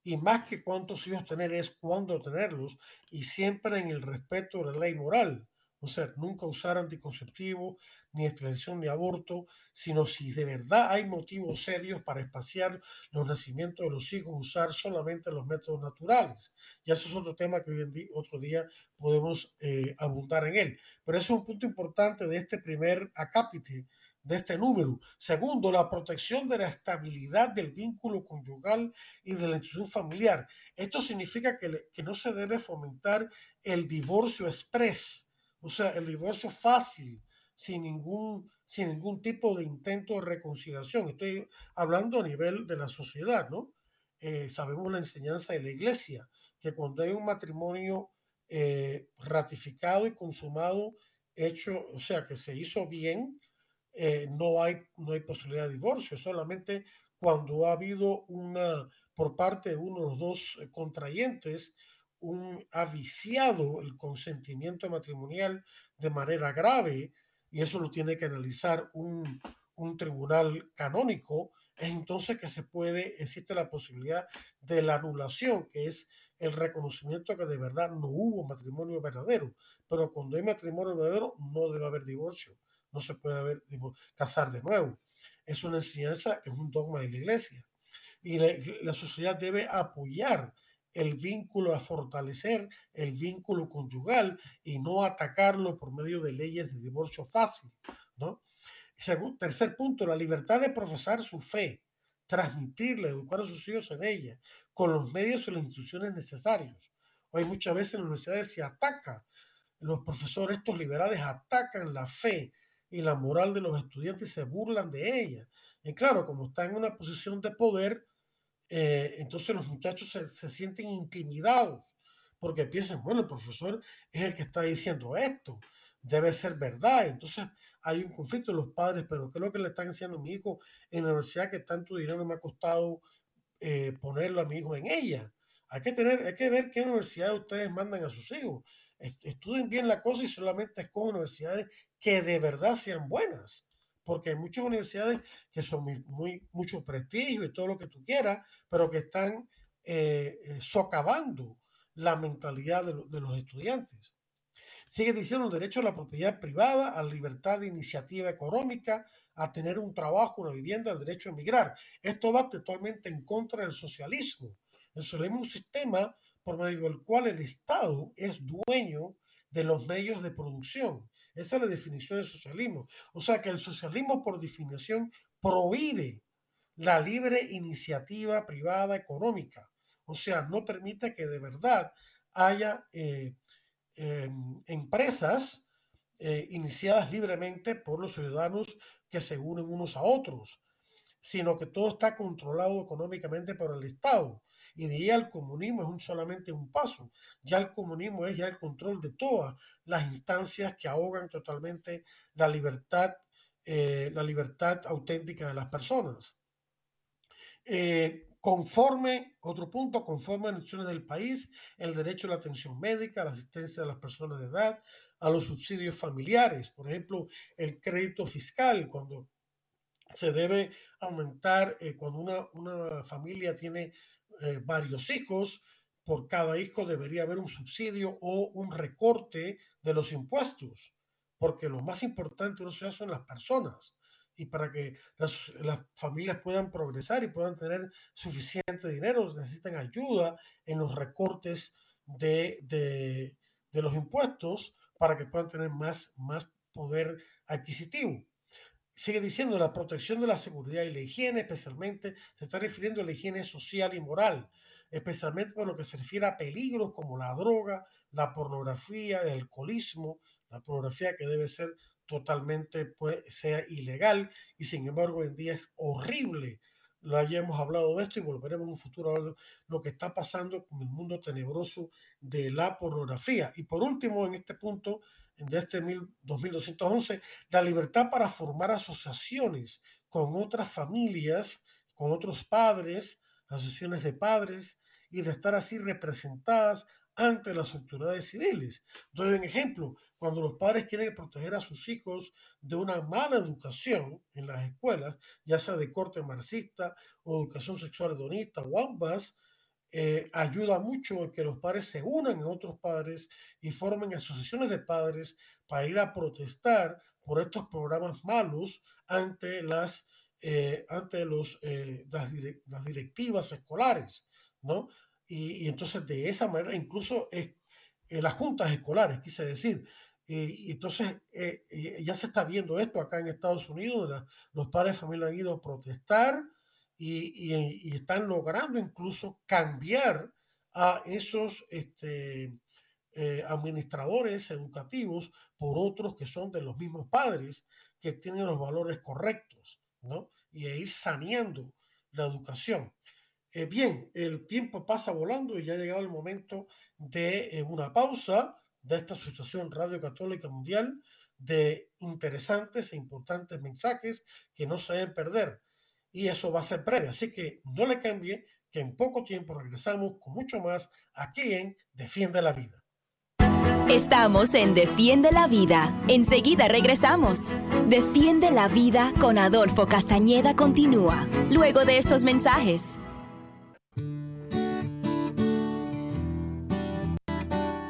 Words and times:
y 0.02 0.16
más 0.16 0.44
que 0.44 0.60
cuántos 0.60 1.06
hijos 1.06 1.24
tener 1.24 1.52
es 1.52 1.70
cuándo 1.70 2.20
tenerlos 2.20 2.78
y 3.12 3.22
siempre 3.22 3.78
en 3.78 3.90
el 3.90 4.02
respeto 4.02 4.58
de 4.64 4.72
la 4.72 4.78
ley 4.80 4.96
moral. 4.96 5.46
O 5.84 5.88
sea, 5.88 6.12
nunca 6.16 6.46
usar 6.46 6.78
anticonceptivo, 6.78 7.78
ni 8.12 8.26
esterilización, 8.26 8.80
ni 8.80 8.88
aborto, 8.88 9.46
sino 9.72 10.06
si 10.06 10.32
de 10.32 10.44
verdad 10.44 10.90
hay 10.90 11.04
motivos 11.04 11.62
serios 11.62 12.02
para 12.02 12.20
espaciar 12.20 12.80
los 13.10 13.26
nacimientos 13.26 13.84
de 13.84 13.90
los 13.90 14.12
hijos, 14.12 14.34
usar 14.34 14.72
solamente 14.72 15.30
los 15.30 15.46
métodos 15.46 15.82
naturales. 15.82 16.54
Y 16.84 16.92
eso 16.92 17.08
es 17.08 17.14
otro 17.14 17.34
tema 17.34 17.62
que 17.62 17.70
hoy 17.70 17.82
en 17.82 17.92
día, 17.92 18.06
otro 18.14 18.38
día 18.38 18.66
podemos 18.96 19.54
eh, 19.60 19.94
abundar 19.98 20.46
en 20.46 20.56
él. 20.56 20.78
Pero 21.04 21.18
eso 21.18 21.34
es 21.34 21.40
un 21.40 21.46
punto 21.46 21.66
importante 21.66 22.26
de 22.26 22.38
este 22.38 22.58
primer 22.58 23.12
acápite 23.14 23.86
de 24.24 24.36
este 24.36 24.58
número. 24.58 24.98
Segundo, 25.18 25.70
la 25.70 25.88
protección 25.88 26.48
de 26.48 26.58
la 26.58 26.68
estabilidad 26.68 27.50
del 27.50 27.72
vínculo 27.72 28.24
conyugal 28.24 28.92
y 29.22 29.34
de 29.34 29.48
la 29.48 29.56
institución 29.56 29.86
familiar. 29.86 30.48
Esto 30.74 31.02
significa 31.02 31.58
que, 31.58 31.88
que 31.92 32.02
no 32.02 32.14
se 32.14 32.32
debe 32.32 32.58
fomentar 32.58 33.28
el 33.62 33.86
divorcio 33.86 34.46
express, 34.46 35.30
o 35.64 35.70
sea, 35.70 35.90
el 35.92 36.06
divorcio 36.06 36.50
fácil, 36.50 37.22
sin 37.54 37.84
ningún, 37.84 38.50
sin 38.66 38.88
ningún 38.88 39.22
tipo 39.22 39.56
de 39.56 39.64
intento 39.64 40.14
de 40.14 40.20
reconciliación. 40.20 41.08
Estoy 41.08 41.48
hablando 41.74 42.20
a 42.20 42.28
nivel 42.28 42.66
de 42.66 42.76
la 42.76 42.88
sociedad, 42.88 43.48
¿no? 43.48 43.72
Eh, 44.20 44.50
sabemos 44.50 44.92
la 44.92 44.98
enseñanza 44.98 45.54
de 45.54 45.62
la 45.62 45.70
iglesia, 45.70 46.28
que 46.60 46.74
cuando 46.74 47.02
hay 47.02 47.12
un 47.12 47.24
matrimonio 47.24 48.10
eh, 48.48 49.08
ratificado 49.18 50.06
y 50.06 50.14
consumado, 50.14 50.96
hecho, 51.34 51.88
o 51.92 51.98
sea, 51.98 52.26
que 52.26 52.36
se 52.36 52.54
hizo 52.54 52.86
bien, 52.86 53.40
eh, 53.94 54.26
no, 54.30 54.62
hay, 54.62 54.82
no 54.98 55.12
hay 55.12 55.20
posibilidad 55.20 55.66
de 55.66 55.74
divorcio, 55.74 56.18
solamente 56.18 56.84
cuando 57.18 57.66
ha 57.66 57.72
habido 57.72 58.24
una, 58.26 58.90
por 59.14 59.34
parte 59.34 59.70
de 59.70 59.76
uno 59.76 60.00
de 60.00 60.06
los 60.10 60.18
dos 60.18 60.58
eh, 60.60 60.70
contrayentes, 60.70 61.74
un, 62.24 62.66
ha 62.72 62.84
viciado 62.86 63.80
el 63.80 63.96
consentimiento 63.96 64.88
matrimonial 64.90 65.64
de 65.96 66.10
manera 66.10 66.52
grave, 66.52 67.12
y 67.50 67.62
eso 67.62 67.78
lo 67.78 67.90
tiene 67.90 68.16
que 68.16 68.24
analizar 68.24 68.90
un, 68.94 69.40
un 69.76 69.96
tribunal 69.96 70.70
canónico, 70.74 71.52
es 71.76 71.90
entonces 71.90 72.38
que 72.38 72.48
se 72.48 72.62
puede, 72.62 73.22
existe 73.22 73.54
la 73.54 73.68
posibilidad 73.68 74.26
de 74.60 74.82
la 74.82 74.96
anulación, 74.96 75.68
que 75.70 75.86
es 75.86 76.08
el 76.38 76.52
reconocimiento 76.52 77.36
que 77.36 77.46
de 77.46 77.56
verdad 77.56 77.90
no 77.90 78.08
hubo 78.08 78.46
matrimonio 78.46 79.00
verdadero. 79.00 79.54
Pero 79.88 80.12
cuando 80.12 80.36
hay 80.36 80.42
matrimonio 80.42 80.96
verdadero, 80.96 81.34
no 81.38 81.68
debe 81.72 81.86
haber 81.86 82.04
divorcio 82.04 82.56
no 82.94 83.00
se 83.00 83.14
puede 83.16 83.38
haber, 83.38 83.62
casar 84.14 84.52
de 84.52 84.62
nuevo. 84.62 84.98
Es 85.44 85.64
una 85.64 85.78
enseñanza, 85.78 86.40
es 86.44 86.52
un 86.52 86.70
dogma 86.70 87.00
de 87.00 87.10
la 87.10 87.16
iglesia. 87.16 87.66
Y 88.22 88.38
la, 88.38 88.94
sociedad 88.94 89.36
debe 89.36 89.66
apoyar 89.70 90.54
el 90.94 91.14
vínculo, 91.14 91.74
a 91.74 91.80
fortalecer 91.80 92.68
el 92.92 93.12
vínculo 93.12 93.68
conyugal 93.68 94.40
y 94.62 94.78
no 94.78 95.02
atacarlo 95.02 95.76
por 95.76 95.92
medio 95.92 96.20
de 96.20 96.32
leyes 96.32 96.72
de 96.72 96.80
divorcio 96.80 97.24
fácil, 97.24 97.70
¿no? 98.16 98.42
tercer 99.38 99.76
punto, 99.76 100.06
la 100.06 100.16
libertad 100.16 100.60
de 100.60 100.70
profesar 100.70 101.22
su 101.22 101.40
fe, 101.40 101.82
transmitirla, 102.26 103.08
educar 103.08 103.40
a 103.40 103.46
sus 103.46 103.66
hijos 103.68 103.90
en 103.90 104.04
ella, 104.04 104.38
con 104.72 104.92
los 104.92 105.12
medios 105.12 105.46
y 105.46 105.50
las 105.50 105.64
instituciones 105.64 106.14
necesarios. 106.14 106.92
Hoy 107.30 107.44
muchas 107.44 107.74
veces 107.74 107.94
en 107.94 108.00
las 108.00 108.06
universidades 108.06 108.52
se 108.52 108.62
ataca, 108.62 109.26
los 109.80 110.00
profesores, 110.04 110.58
estos 110.58 110.78
liberales 110.78 111.20
atacan 111.20 111.92
la 111.92 112.06
fe, 112.06 112.52
y 112.94 113.02
la 113.02 113.16
moral 113.16 113.52
de 113.52 113.60
los 113.60 113.76
estudiantes 113.76 114.32
se 114.32 114.44
burlan 114.44 114.88
de 114.92 115.20
ella. 115.20 115.48
Y 115.82 115.94
claro, 115.94 116.24
como 116.26 116.46
está 116.46 116.64
en 116.64 116.76
una 116.76 116.96
posición 116.96 117.40
de 117.40 117.50
poder, 117.50 118.06
eh, 118.68 119.16
entonces 119.18 119.54
los 119.54 119.66
muchachos 119.68 120.10
se, 120.10 120.50
sienten 120.50 120.88
intimidados 120.88 121.96
porque 122.38 122.66
piensan, 122.66 123.02
bueno, 123.02 123.20
el 123.20 123.26
profesor 123.26 123.80
es 124.12 124.22
el 124.22 124.34
que 124.34 124.42
está 124.42 124.62
diciendo 124.62 125.16
esto, 125.16 125.60
debe 126.02 126.32
ser 126.32 126.54
verdad. 126.54 127.06
Entonces 127.06 127.46
hay 127.82 128.02
un 128.02 128.12
conflicto 128.12 128.52
de 128.52 128.56
los 128.56 128.68
padres, 128.68 129.06
pero 129.08 129.30
¿qué 129.30 129.38
es 129.38 129.44
lo 129.44 129.52
que 129.52 129.58
le 129.58 129.68
están 129.68 129.88
diciendo 129.88 130.18
a 130.18 130.22
mi 130.22 130.32
hijo 130.32 130.60
en 130.90 131.04
la 131.04 131.10
universidad 131.10 131.50
que 131.50 131.60
tanto 131.60 131.96
dinero 131.96 132.24
me 132.24 132.34
ha 132.34 132.40
costado 132.40 133.00
eh, 133.60 133.92
ponerlo 134.00 134.40
a 134.40 134.44
mi 134.44 134.58
hijo 134.58 134.76
en 134.76 134.86
ella? 134.86 135.32
Hay 135.68 135.80
que, 135.80 135.92
tener, 135.92 136.26
hay 136.26 136.34
que 136.34 136.50
ver 136.50 136.70
qué 136.70 136.82
universidad 136.82 137.34
ustedes 137.34 137.70
mandan 137.70 138.04
a 138.04 138.10
sus 138.10 138.30
hijos. 138.32 138.62
Estudien 138.98 139.68
bien 139.68 139.88
la 139.88 140.02
cosa 140.02 140.24
y 140.24 140.28
solamente 140.28 140.82
escogen 140.82 141.10
universidades 141.10 141.66
que 141.98 142.22
de 142.22 142.38
verdad 142.38 142.76
sean 142.76 143.08
buenas, 143.08 143.66
porque 144.04 144.30
hay 144.30 144.36
muchas 144.36 144.64
universidades 144.64 145.20
que 145.50 145.62
son 145.62 146.04
muy, 146.06 146.46
mucho 146.52 146.84
prestigio 146.84 147.44
y 147.44 147.52
todo 147.52 147.68
lo 147.68 147.78
que 147.78 147.88
tú 147.88 148.04
quieras, 148.04 148.46
pero 148.68 148.90
que 148.90 148.98
están 148.98 149.48
eh, 149.84 150.38
eh, 150.44 150.58
socavando 150.60 151.58
la 151.94 152.16
mentalidad 152.16 152.84
de, 152.84 153.20
los 153.20 153.36
estudiantes. 153.36 154.14
Sigue 154.88 155.12
diciendo 155.12 155.46
el 155.46 155.52
derecho 155.52 155.80
a 155.80 155.84
la 155.84 155.94
propiedad 155.94 156.38
privada, 156.38 156.90
a 156.90 157.02
la 157.02 157.12
libertad 157.12 157.60
de 157.60 157.66
iniciativa 157.66 158.28
económica, 158.28 159.06
a 159.34 159.52
tener 159.52 159.78
un 159.78 159.94
trabajo, 159.94 160.42
una 160.42 160.52
vivienda, 160.52 160.92
el 160.92 161.00
derecho 161.00 161.28
a 161.28 161.32
emigrar. 161.32 161.74
Esto 162.02 162.32
va 162.32 162.48
totalmente 162.48 163.08
en 163.08 163.24
contra 163.24 163.62
del 163.62 163.72
socialismo. 163.72 164.56
El 164.94 165.02
socialismo 165.02 165.38
es 165.38 165.42
un 165.42 165.50
sistema 165.50 166.16
por 166.42 166.58
medio 166.58 166.82
del 166.82 167.02
cual 167.02 167.26
el 167.26 167.40
Estado 167.40 168.12
es 168.16 168.40
dueño 168.44 169.16
de 169.50 169.64
los 169.64 169.86
medios 169.86 170.22
de 170.22 170.30
producción 170.30 171.08
esa 171.34 171.56
es 171.56 171.62
la 171.62 171.68
definición 171.68 172.20
de 172.20 172.24
socialismo. 172.24 172.86
O 173.12 173.20
sea 173.20 173.40
que 173.40 173.50
el 173.50 173.58
socialismo 173.58 174.22
por 174.22 174.40
definición 174.40 175.10
prohíbe 175.40 176.22
la 176.76 177.00
libre 177.00 177.40
iniciativa 177.50 178.46
privada 178.46 178.96
económica. 178.96 179.68
O 180.06 180.14
sea, 180.14 180.42
no 180.42 180.64
permite 180.64 181.14
que 181.14 181.26
de 181.26 181.38
verdad 181.38 181.92
haya 182.34 182.84
eh, 182.92 183.34
em, 183.96 184.62
empresas 184.66 185.68
eh, 186.18 186.46
iniciadas 186.50 187.10
libremente 187.10 187.74
por 187.74 188.00
los 188.00 188.14
ciudadanos 188.14 188.76
que 189.08 189.20
se 189.20 189.38
unen 189.38 189.64
unos 189.66 189.96
a 189.96 190.02
otros, 190.02 190.62
sino 191.20 191.56
que 191.56 191.66
todo 191.66 191.90
está 191.90 192.16
controlado 192.16 192.82
económicamente 192.82 193.54
por 193.54 193.76
el 193.76 193.84
Estado. 193.84 194.42
Y 194.74 194.86
de 194.86 194.96
ahí 194.96 195.10
al 195.10 195.30
comunismo 195.30 195.82
es 195.82 195.88
un, 195.88 196.00
solamente 196.00 196.52
un 196.52 196.70
paso. 196.70 197.10
Ya 197.42 197.58
el 197.58 197.72
comunismo 197.72 198.26
es 198.26 198.36
ya 198.36 198.48
el 198.48 198.58
control 198.58 199.00
de 199.00 199.10
todas 199.10 199.54
las 199.84 200.06
instancias 200.06 200.76
que 200.76 200.88
ahogan 200.88 201.28
totalmente 201.28 202.04
la 202.34 202.48
libertad, 202.48 203.14
eh, 203.64 204.10
la 204.12 204.22
libertad 204.22 204.80
auténtica 204.86 205.48
de 205.48 205.54
las 205.54 205.66
personas. 205.66 206.36
Eh, 207.64 208.28
conforme, 208.40 209.36
otro 209.40 209.70
punto, 209.70 210.04
conforme 210.04 210.48
a 210.48 210.52
las 210.52 210.60
instituciones 210.60 210.88
del 210.88 211.06
país, 211.06 211.50
el 211.78 211.94
derecho 211.94 212.26
a 212.26 212.30
la 212.30 212.36
atención 212.36 212.78
médica, 212.78 213.22
a 213.22 213.24
la 213.24 213.30
asistencia 213.30 213.82
de 213.82 213.88
las 213.88 213.98
personas 213.98 214.38
de 214.40 214.46
edad, 214.46 214.82
a 215.20 215.30
los 215.30 215.46
subsidios 215.46 215.96
familiares, 215.96 216.68
por 216.68 216.90
ejemplo, 216.90 217.28
el 217.56 217.80
crédito 217.80 218.26
fiscal, 218.26 218.88
cuando 218.88 219.28
se 220.12 220.32
debe 220.32 220.70
aumentar, 221.00 221.76
eh, 221.80 221.96
cuando 221.96 222.18
una, 222.18 222.46
una, 222.52 223.02
familia 223.02 223.56
tiene 223.56 223.92
eh, 224.42 224.60
varios 224.64 225.10
hijos, 225.10 225.62
por 226.04 226.28
cada 226.28 226.58
hijo 226.58 226.84
debería 226.84 227.22
haber 227.22 227.38
un 227.38 227.48
subsidio 227.48 228.18
o 228.20 228.50
un 228.54 228.72
recorte 228.72 229.58
de 229.82 229.94
los 229.94 230.12
impuestos, 230.12 230.94
porque 231.38 231.68
lo 231.68 231.80
más 231.80 232.02
importante 232.02 232.58
de 232.58 232.64
una 232.64 232.76
ciudad 232.76 232.92
son 232.92 233.10
las 233.10 233.22
personas. 233.22 233.96
Y 234.36 234.46
para 234.46 234.70
que 234.70 234.98
las, 235.16 235.32
familias 235.94 236.40
puedan 236.42 236.70
progresar 236.70 237.22
y 237.22 237.28
puedan 237.28 237.56
tener 237.56 237.90
suficiente 238.12 238.88
dinero, 238.88 239.32
necesitan 239.34 239.76
ayuda 239.76 240.36
en 240.66 240.78
los 240.78 240.94
recortes 240.94 241.72
de, 242.04 242.58
de, 242.62 243.36
de 243.70 243.82
los 243.82 243.94
impuestos 243.94 244.74
para 244.98 245.16
que 245.16 245.26
puedan 245.26 245.48
tener 245.48 245.70
más, 245.70 246.12
más 246.16 246.50
poder 246.72 247.16
adquisitivo 247.46 248.26
sigue 248.94 249.20
diciendo 249.20 249.58
la 249.58 249.72
protección 249.72 250.20
de 250.20 250.26
la 250.26 250.36
seguridad 250.36 250.82
y 250.82 250.92
la 250.92 251.00
higiene, 251.00 251.40
especialmente 251.40 252.14
se 252.36 252.44
está 252.44 252.58
refiriendo 252.58 253.00
a 253.00 253.04
la 253.04 253.12
higiene 253.12 253.42
social 253.42 253.94
y 253.94 254.00
moral, 254.00 254.48
especialmente 254.90 255.54
por 255.54 255.66
lo 255.66 255.76
que 255.76 255.84
se 255.84 255.96
refiere 255.96 256.26
a 256.26 256.36
peligros 256.36 256.92
como 256.92 257.18
la 257.18 257.34
droga, 257.34 257.84
la 258.12 258.32
pornografía, 258.32 259.22
el 259.22 259.30
alcoholismo, 259.30 260.20
la 260.48 260.60
pornografía 260.60 261.16
que 261.16 261.26
debe 261.26 261.48
ser 261.48 261.74
totalmente, 262.06 262.86
pues, 262.86 263.22
sea 263.28 263.64
ilegal 263.68 264.30
y 264.56 264.64
sin 264.64 264.86
embargo 264.86 265.18
hoy 265.18 265.28
en 265.28 265.36
día 265.36 265.54
es 265.54 265.72
horrible. 265.76 266.60
Ya 267.02 267.40
hemos 267.40 267.60
hablado 267.60 267.94
de 267.96 268.04
esto 268.04 268.18
y 268.18 268.22
volveremos 268.22 268.64
en 268.64 268.70
un 268.70 268.78
futuro 268.78 269.10
a 269.10 269.20
ver 269.20 269.34
lo 269.66 269.82
que 269.82 269.90
está 269.90 270.14
pasando 270.14 270.64
con 270.64 270.80
el 270.80 270.88
mundo 270.88 271.20
tenebroso 271.20 271.90
de 272.18 272.50
la 272.50 272.78
pornografía. 272.78 273.52
Y 273.56 273.64
por 273.64 273.82
último, 273.82 274.26
en 274.26 274.34
este 274.34 274.54
punto, 274.54 275.02
de 275.36 275.58
este 275.58 275.80
2211, 276.22 277.20
la 277.50 277.62
libertad 277.62 278.08
para 278.10 278.28
formar 278.28 278.70
asociaciones 278.70 279.80
con 280.08 280.36
otras 280.36 280.70
familias, 280.70 281.64
con 281.94 282.12
otros 282.12 282.44
padres, 282.44 283.20
asociaciones 283.48 284.02
de 284.02 284.12
padres, 284.12 284.78
y 285.10 285.22
de 285.22 285.30
estar 285.30 285.54
así 285.54 285.78
representadas 285.78 286.86
ante 287.14 287.54
las 287.54 287.74
autoridades 287.74 288.28
civiles. 288.28 288.84
Doy 289.12 289.34
un 289.34 289.44
ejemplo, 289.44 289.96
cuando 290.18 290.40
los 290.40 290.54
padres 290.54 290.86
quieren 290.86 291.14
proteger 291.14 291.54
a 291.54 291.60
sus 291.60 291.88
hijos 291.88 292.32
de 292.60 292.74
una 292.76 293.00
mala 293.02 293.36
educación 293.36 294.20
en 294.34 294.48
las 294.48 294.64
escuelas, 294.64 295.18
ya 295.44 295.58
sea 295.60 295.76
de 295.76 295.92
corte 295.92 296.22
marxista 296.22 296.96
o 297.22 297.42
educación 297.42 297.78
sexual 297.78 298.12
hedonista 298.12 298.62
o 298.62 298.78
ambas, 298.80 299.38
eh, 299.96 300.28
ayuda 300.32 300.80
mucho 300.80 301.22
en 301.22 301.30
que 301.30 301.44
los 301.44 301.60
padres 301.60 301.84
se 301.84 302.02
unan 302.02 302.38
en 302.38 302.46
otros 302.46 302.80
padres 302.80 303.28
y 303.60 303.70
formen 303.70 304.12
asociaciones 304.12 304.68
de 304.68 304.80
padres 304.80 305.36
para 305.68 305.86
ir 305.86 306.00
a 306.00 306.12
protestar 306.12 307.00
por 307.22 307.40
estos 307.40 307.68
programas 307.68 308.24
malos 308.24 308.82
ante 309.06 309.62
las, 309.62 310.04
eh, 310.40 310.84
ante 310.88 311.24
los, 311.24 311.60
eh, 311.62 312.08
las, 312.10 312.28
directivas 312.84 313.52
escolares, 313.52 314.26
¿no? 314.62 314.88
Y, 315.28 315.68
entonces 315.68 316.04
de 316.04 316.28
esa 316.28 316.48
manera, 316.48 316.74
incluso 316.74 317.28
las 318.08 318.32
juntas 318.32 318.72
escolares, 318.72 319.20
quise 319.20 319.44
decir, 319.44 319.88
y 320.26 320.72
entonces 320.72 321.18
ya 322.00 322.14
se 322.14 322.26
está 322.26 322.42
viendo 322.42 322.80
esto 322.80 323.00
acá 323.00 323.20
en 323.20 323.28
Estados 323.28 323.68
Unidos, 323.70 324.24
los 324.52 324.66
padres 324.70 324.94
de 324.94 325.00
familia 325.00 325.28
han 325.28 325.38
ido 325.38 325.54
a 325.54 325.62
protestar 325.62 326.42
y, 326.96 327.92
están 327.94 328.28
logrando 328.28 328.78
incluso 328.78 329.40
cambiar 329.46 330.32
a 330.74 331.02
esos 331.06 331.64
este, 331.70 332.58
eh, 333.12 333.44
administradores 333.46 334.50
educativos 334.50 335.32
por 335.56 335.76
otros 335.78 336.16
que 336.16 336.26
son 336.26 336.50
de 336.50 336.62
los 336.62 336.76
mismos 336.76 337.08
padres, 337.08 337.66
que 338.00 338.12
tienen 338.12 338.46
los 338.46 338.58
valores 338.58 338.98
correctos, 339.00 339.80
¿no? 340.02 340.30
Y 340.52 340.66
ir 340.66 340.90
saneando 340.90 341.72
la 342.12 342.26
educación. 342.26 342.92
Eh, 343.52 343.66
bien, 343.66 344.10
el 344.14 344.46
tiempo 344.46 344.84
pasa 344.84 345.12
volando 345.12 345.58
y 345.58 345.64
ya 345.64 345.74
ha 345.74 345.76
llegado 345.76 346.00
el 346.00 346.08
momento 346.08 346.66
de 346.96 347.50
eh, 347.52 347.62
una 347.62 347.92
pausa 347.92 348.60
de 348.82 348.96
esta 348.96 349.14
Asociación 349.14 349.70
Radio 349.70 350.00
Católica 350.00 350.48
Mundial 350.48 351.00
de 351.38 351.90
interesantes 351.98 352.92
e 352.92 352.96
importantes 352.96 353.60
mensajes 353.60 354.24
que 354.54 354.66
no 354.66 354.76
se 354.78 354.94
deben 354.94 355.14
perder 355.14 355.62
y 356.14 356.28
eso 356.28 356.50
va 356.50 356.60
a 356.60 356.62
ser 356.62 356.82
breve. 356.82 357.08
Así 357.08 357.30
que 357.30 357.60
no 357.64 357.84
le 357.84 358.00
cambie, 358.00 358.46
que 358.70 358.80
en 358.80 358.96
poco 358.96 359.24
tiempo 359.24 359.54
regresamos 359.54 360.12
con 360.20 360.32
mucho 360.32 360.60
más 360.60 360.88
aquí 361.12 361.52
en 361.52 361.76
Defiende 361.92 362.40
la 362.40 362.52
Vida. 362.52 362.82
Estamos 363.90 364.54
en 364.54 364.74
Defiende 364.74 365.30
la 365.30 365.46
Vida. 365.46 365.92
Enseguida 366.08 366.68
regresamos. 366.68 367.52
Defiende 367.86 368.50
la 368.50 368.68
Vida 368.68 369.12
con 369.20 369.36
Adolfo 369.36 369.86
Castañeda 369.86 370.56
continúa, 370.56 371.28
luego 371.50 371.84
de 371.84 371.98
estos 371.98 372.24
mensajes. 372.24 372.98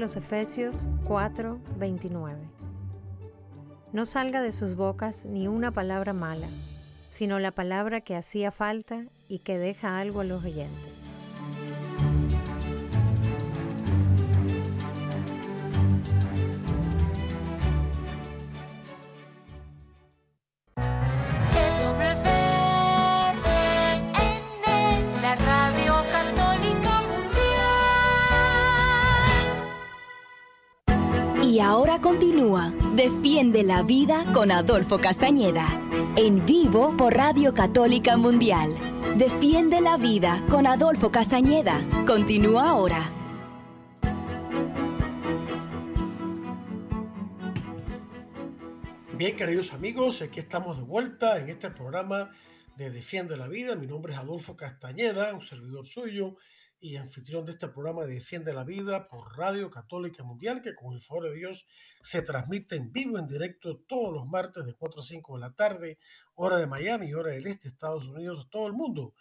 Los 0.00 0.16
Efesios 0.16 0.88
4, 1.04 1.60
29. 1.76 2.38
No 3.92 4.06
salga 4.06 4.40
de 4.40 4.50
sus 4.50 4.74
bocas 4.74 5.26
ni 5.26 5.46
una 5.46 5.72
palabra 5.72 6.14
mala, 6.14 6.48
sino 7.10 7.38
la 7.38 7.50
palabra 7.50 8.00
que 8.00 8.16
hacía 8.16 8.50
falta 8.50 9.04
y 9.28 9.40
que 9.40 9.58
deja 9.58 10.00
algo 10.00 10.20
a 10.20 10.24
los 10.24 10.42
oyentes. 10.42 10.99
Continúa 32.20 32.70
Defiende 32.94 33.62
la 33.62 33.82
Vida 33.82 34.30
con 34.34 34.50
Adolfo 34.50 34.98
Castañeda. 34.98 35.66
En 36.16 36.44
vivo 36.44 36.94
por 36.94 37.14
Radio 37.14 37.54
Católica 37.54 38.18
Mundial. 38.18 38.76
Defiende 39.16 39.80
la 39.80 39.96
Vida 39.96 40.44
con 40.50 40.66
Adolfo 40.66 41.10
Castañeda. 41.10 41.80
Continúa 42.06 42.68
ahora. 42.68 43.10
Bien, 49.14 49.34
queridos 49.34 49.72
amigos, 49.72 50.20
aquí 50.20 50.40
estamos 50.40 50.76
de 50.76 50.82
vuelta 50.82 51.38
en 51.38 51.48
este 51.48 51.70
programa 51.70 52.32
de 52.76 52.90
Defiende 52.90 53.38
la 53.38 53.48
Vida. 53.48 53.76
Mi 53.76 53.86
nombre 53.86 54.12
es 54.12 54.18
Adolfo 54.18 54.56
Castañeda, 54.56 55.32
un 55.32 55.40
servidor 55.40 55.86
suyo 55.86 56.36
y 56.80 56.96
anfitrión 56.96 57.44
de 57.44 57.52
este 57.52 57.68
programa 57.68 58.04
de 58.04 58.14
Defiende 58.14 58.54
la 58.54 58.64
Vida 58.64 59.06
por 59.06 59.36
Radio 59.36 59.68
Católica 59.70 60.24
Mundial, 60.24 60.62
que 60.62 60.74
con 60.74 60.94
el 60.94 61.02
favor 61.02 61.24
de 61.24 61.34
Dios 61.34 61.66
se 62.02 62.22
transmite 62.22 62.76
en 62.76 62.90
vivo, 62.90 63.18
en 63.18 63.26
directo, 63.26 63.78
todos 63.86 64.14
los 64.14 64.26
martes 64.26 64.64
de 64.64 64.74
4 64.74 65.00
a 65.00 65.04
5 65.04 65.34
de 65.34 65.40
la 65.40 65.52
tarde, 65.52 65.98
hora 66.34 66.56
de 66.56 66.66
Miami, 66.66 67.12
hora 67.12 67.32
del 67.32 67.46
este, 67.46 67.68
Estados 67.68 68.06
Unidos, 68.06 68.48
todo 68.50 68.66
el 68.66 68.72
mundo. 68.72 69.12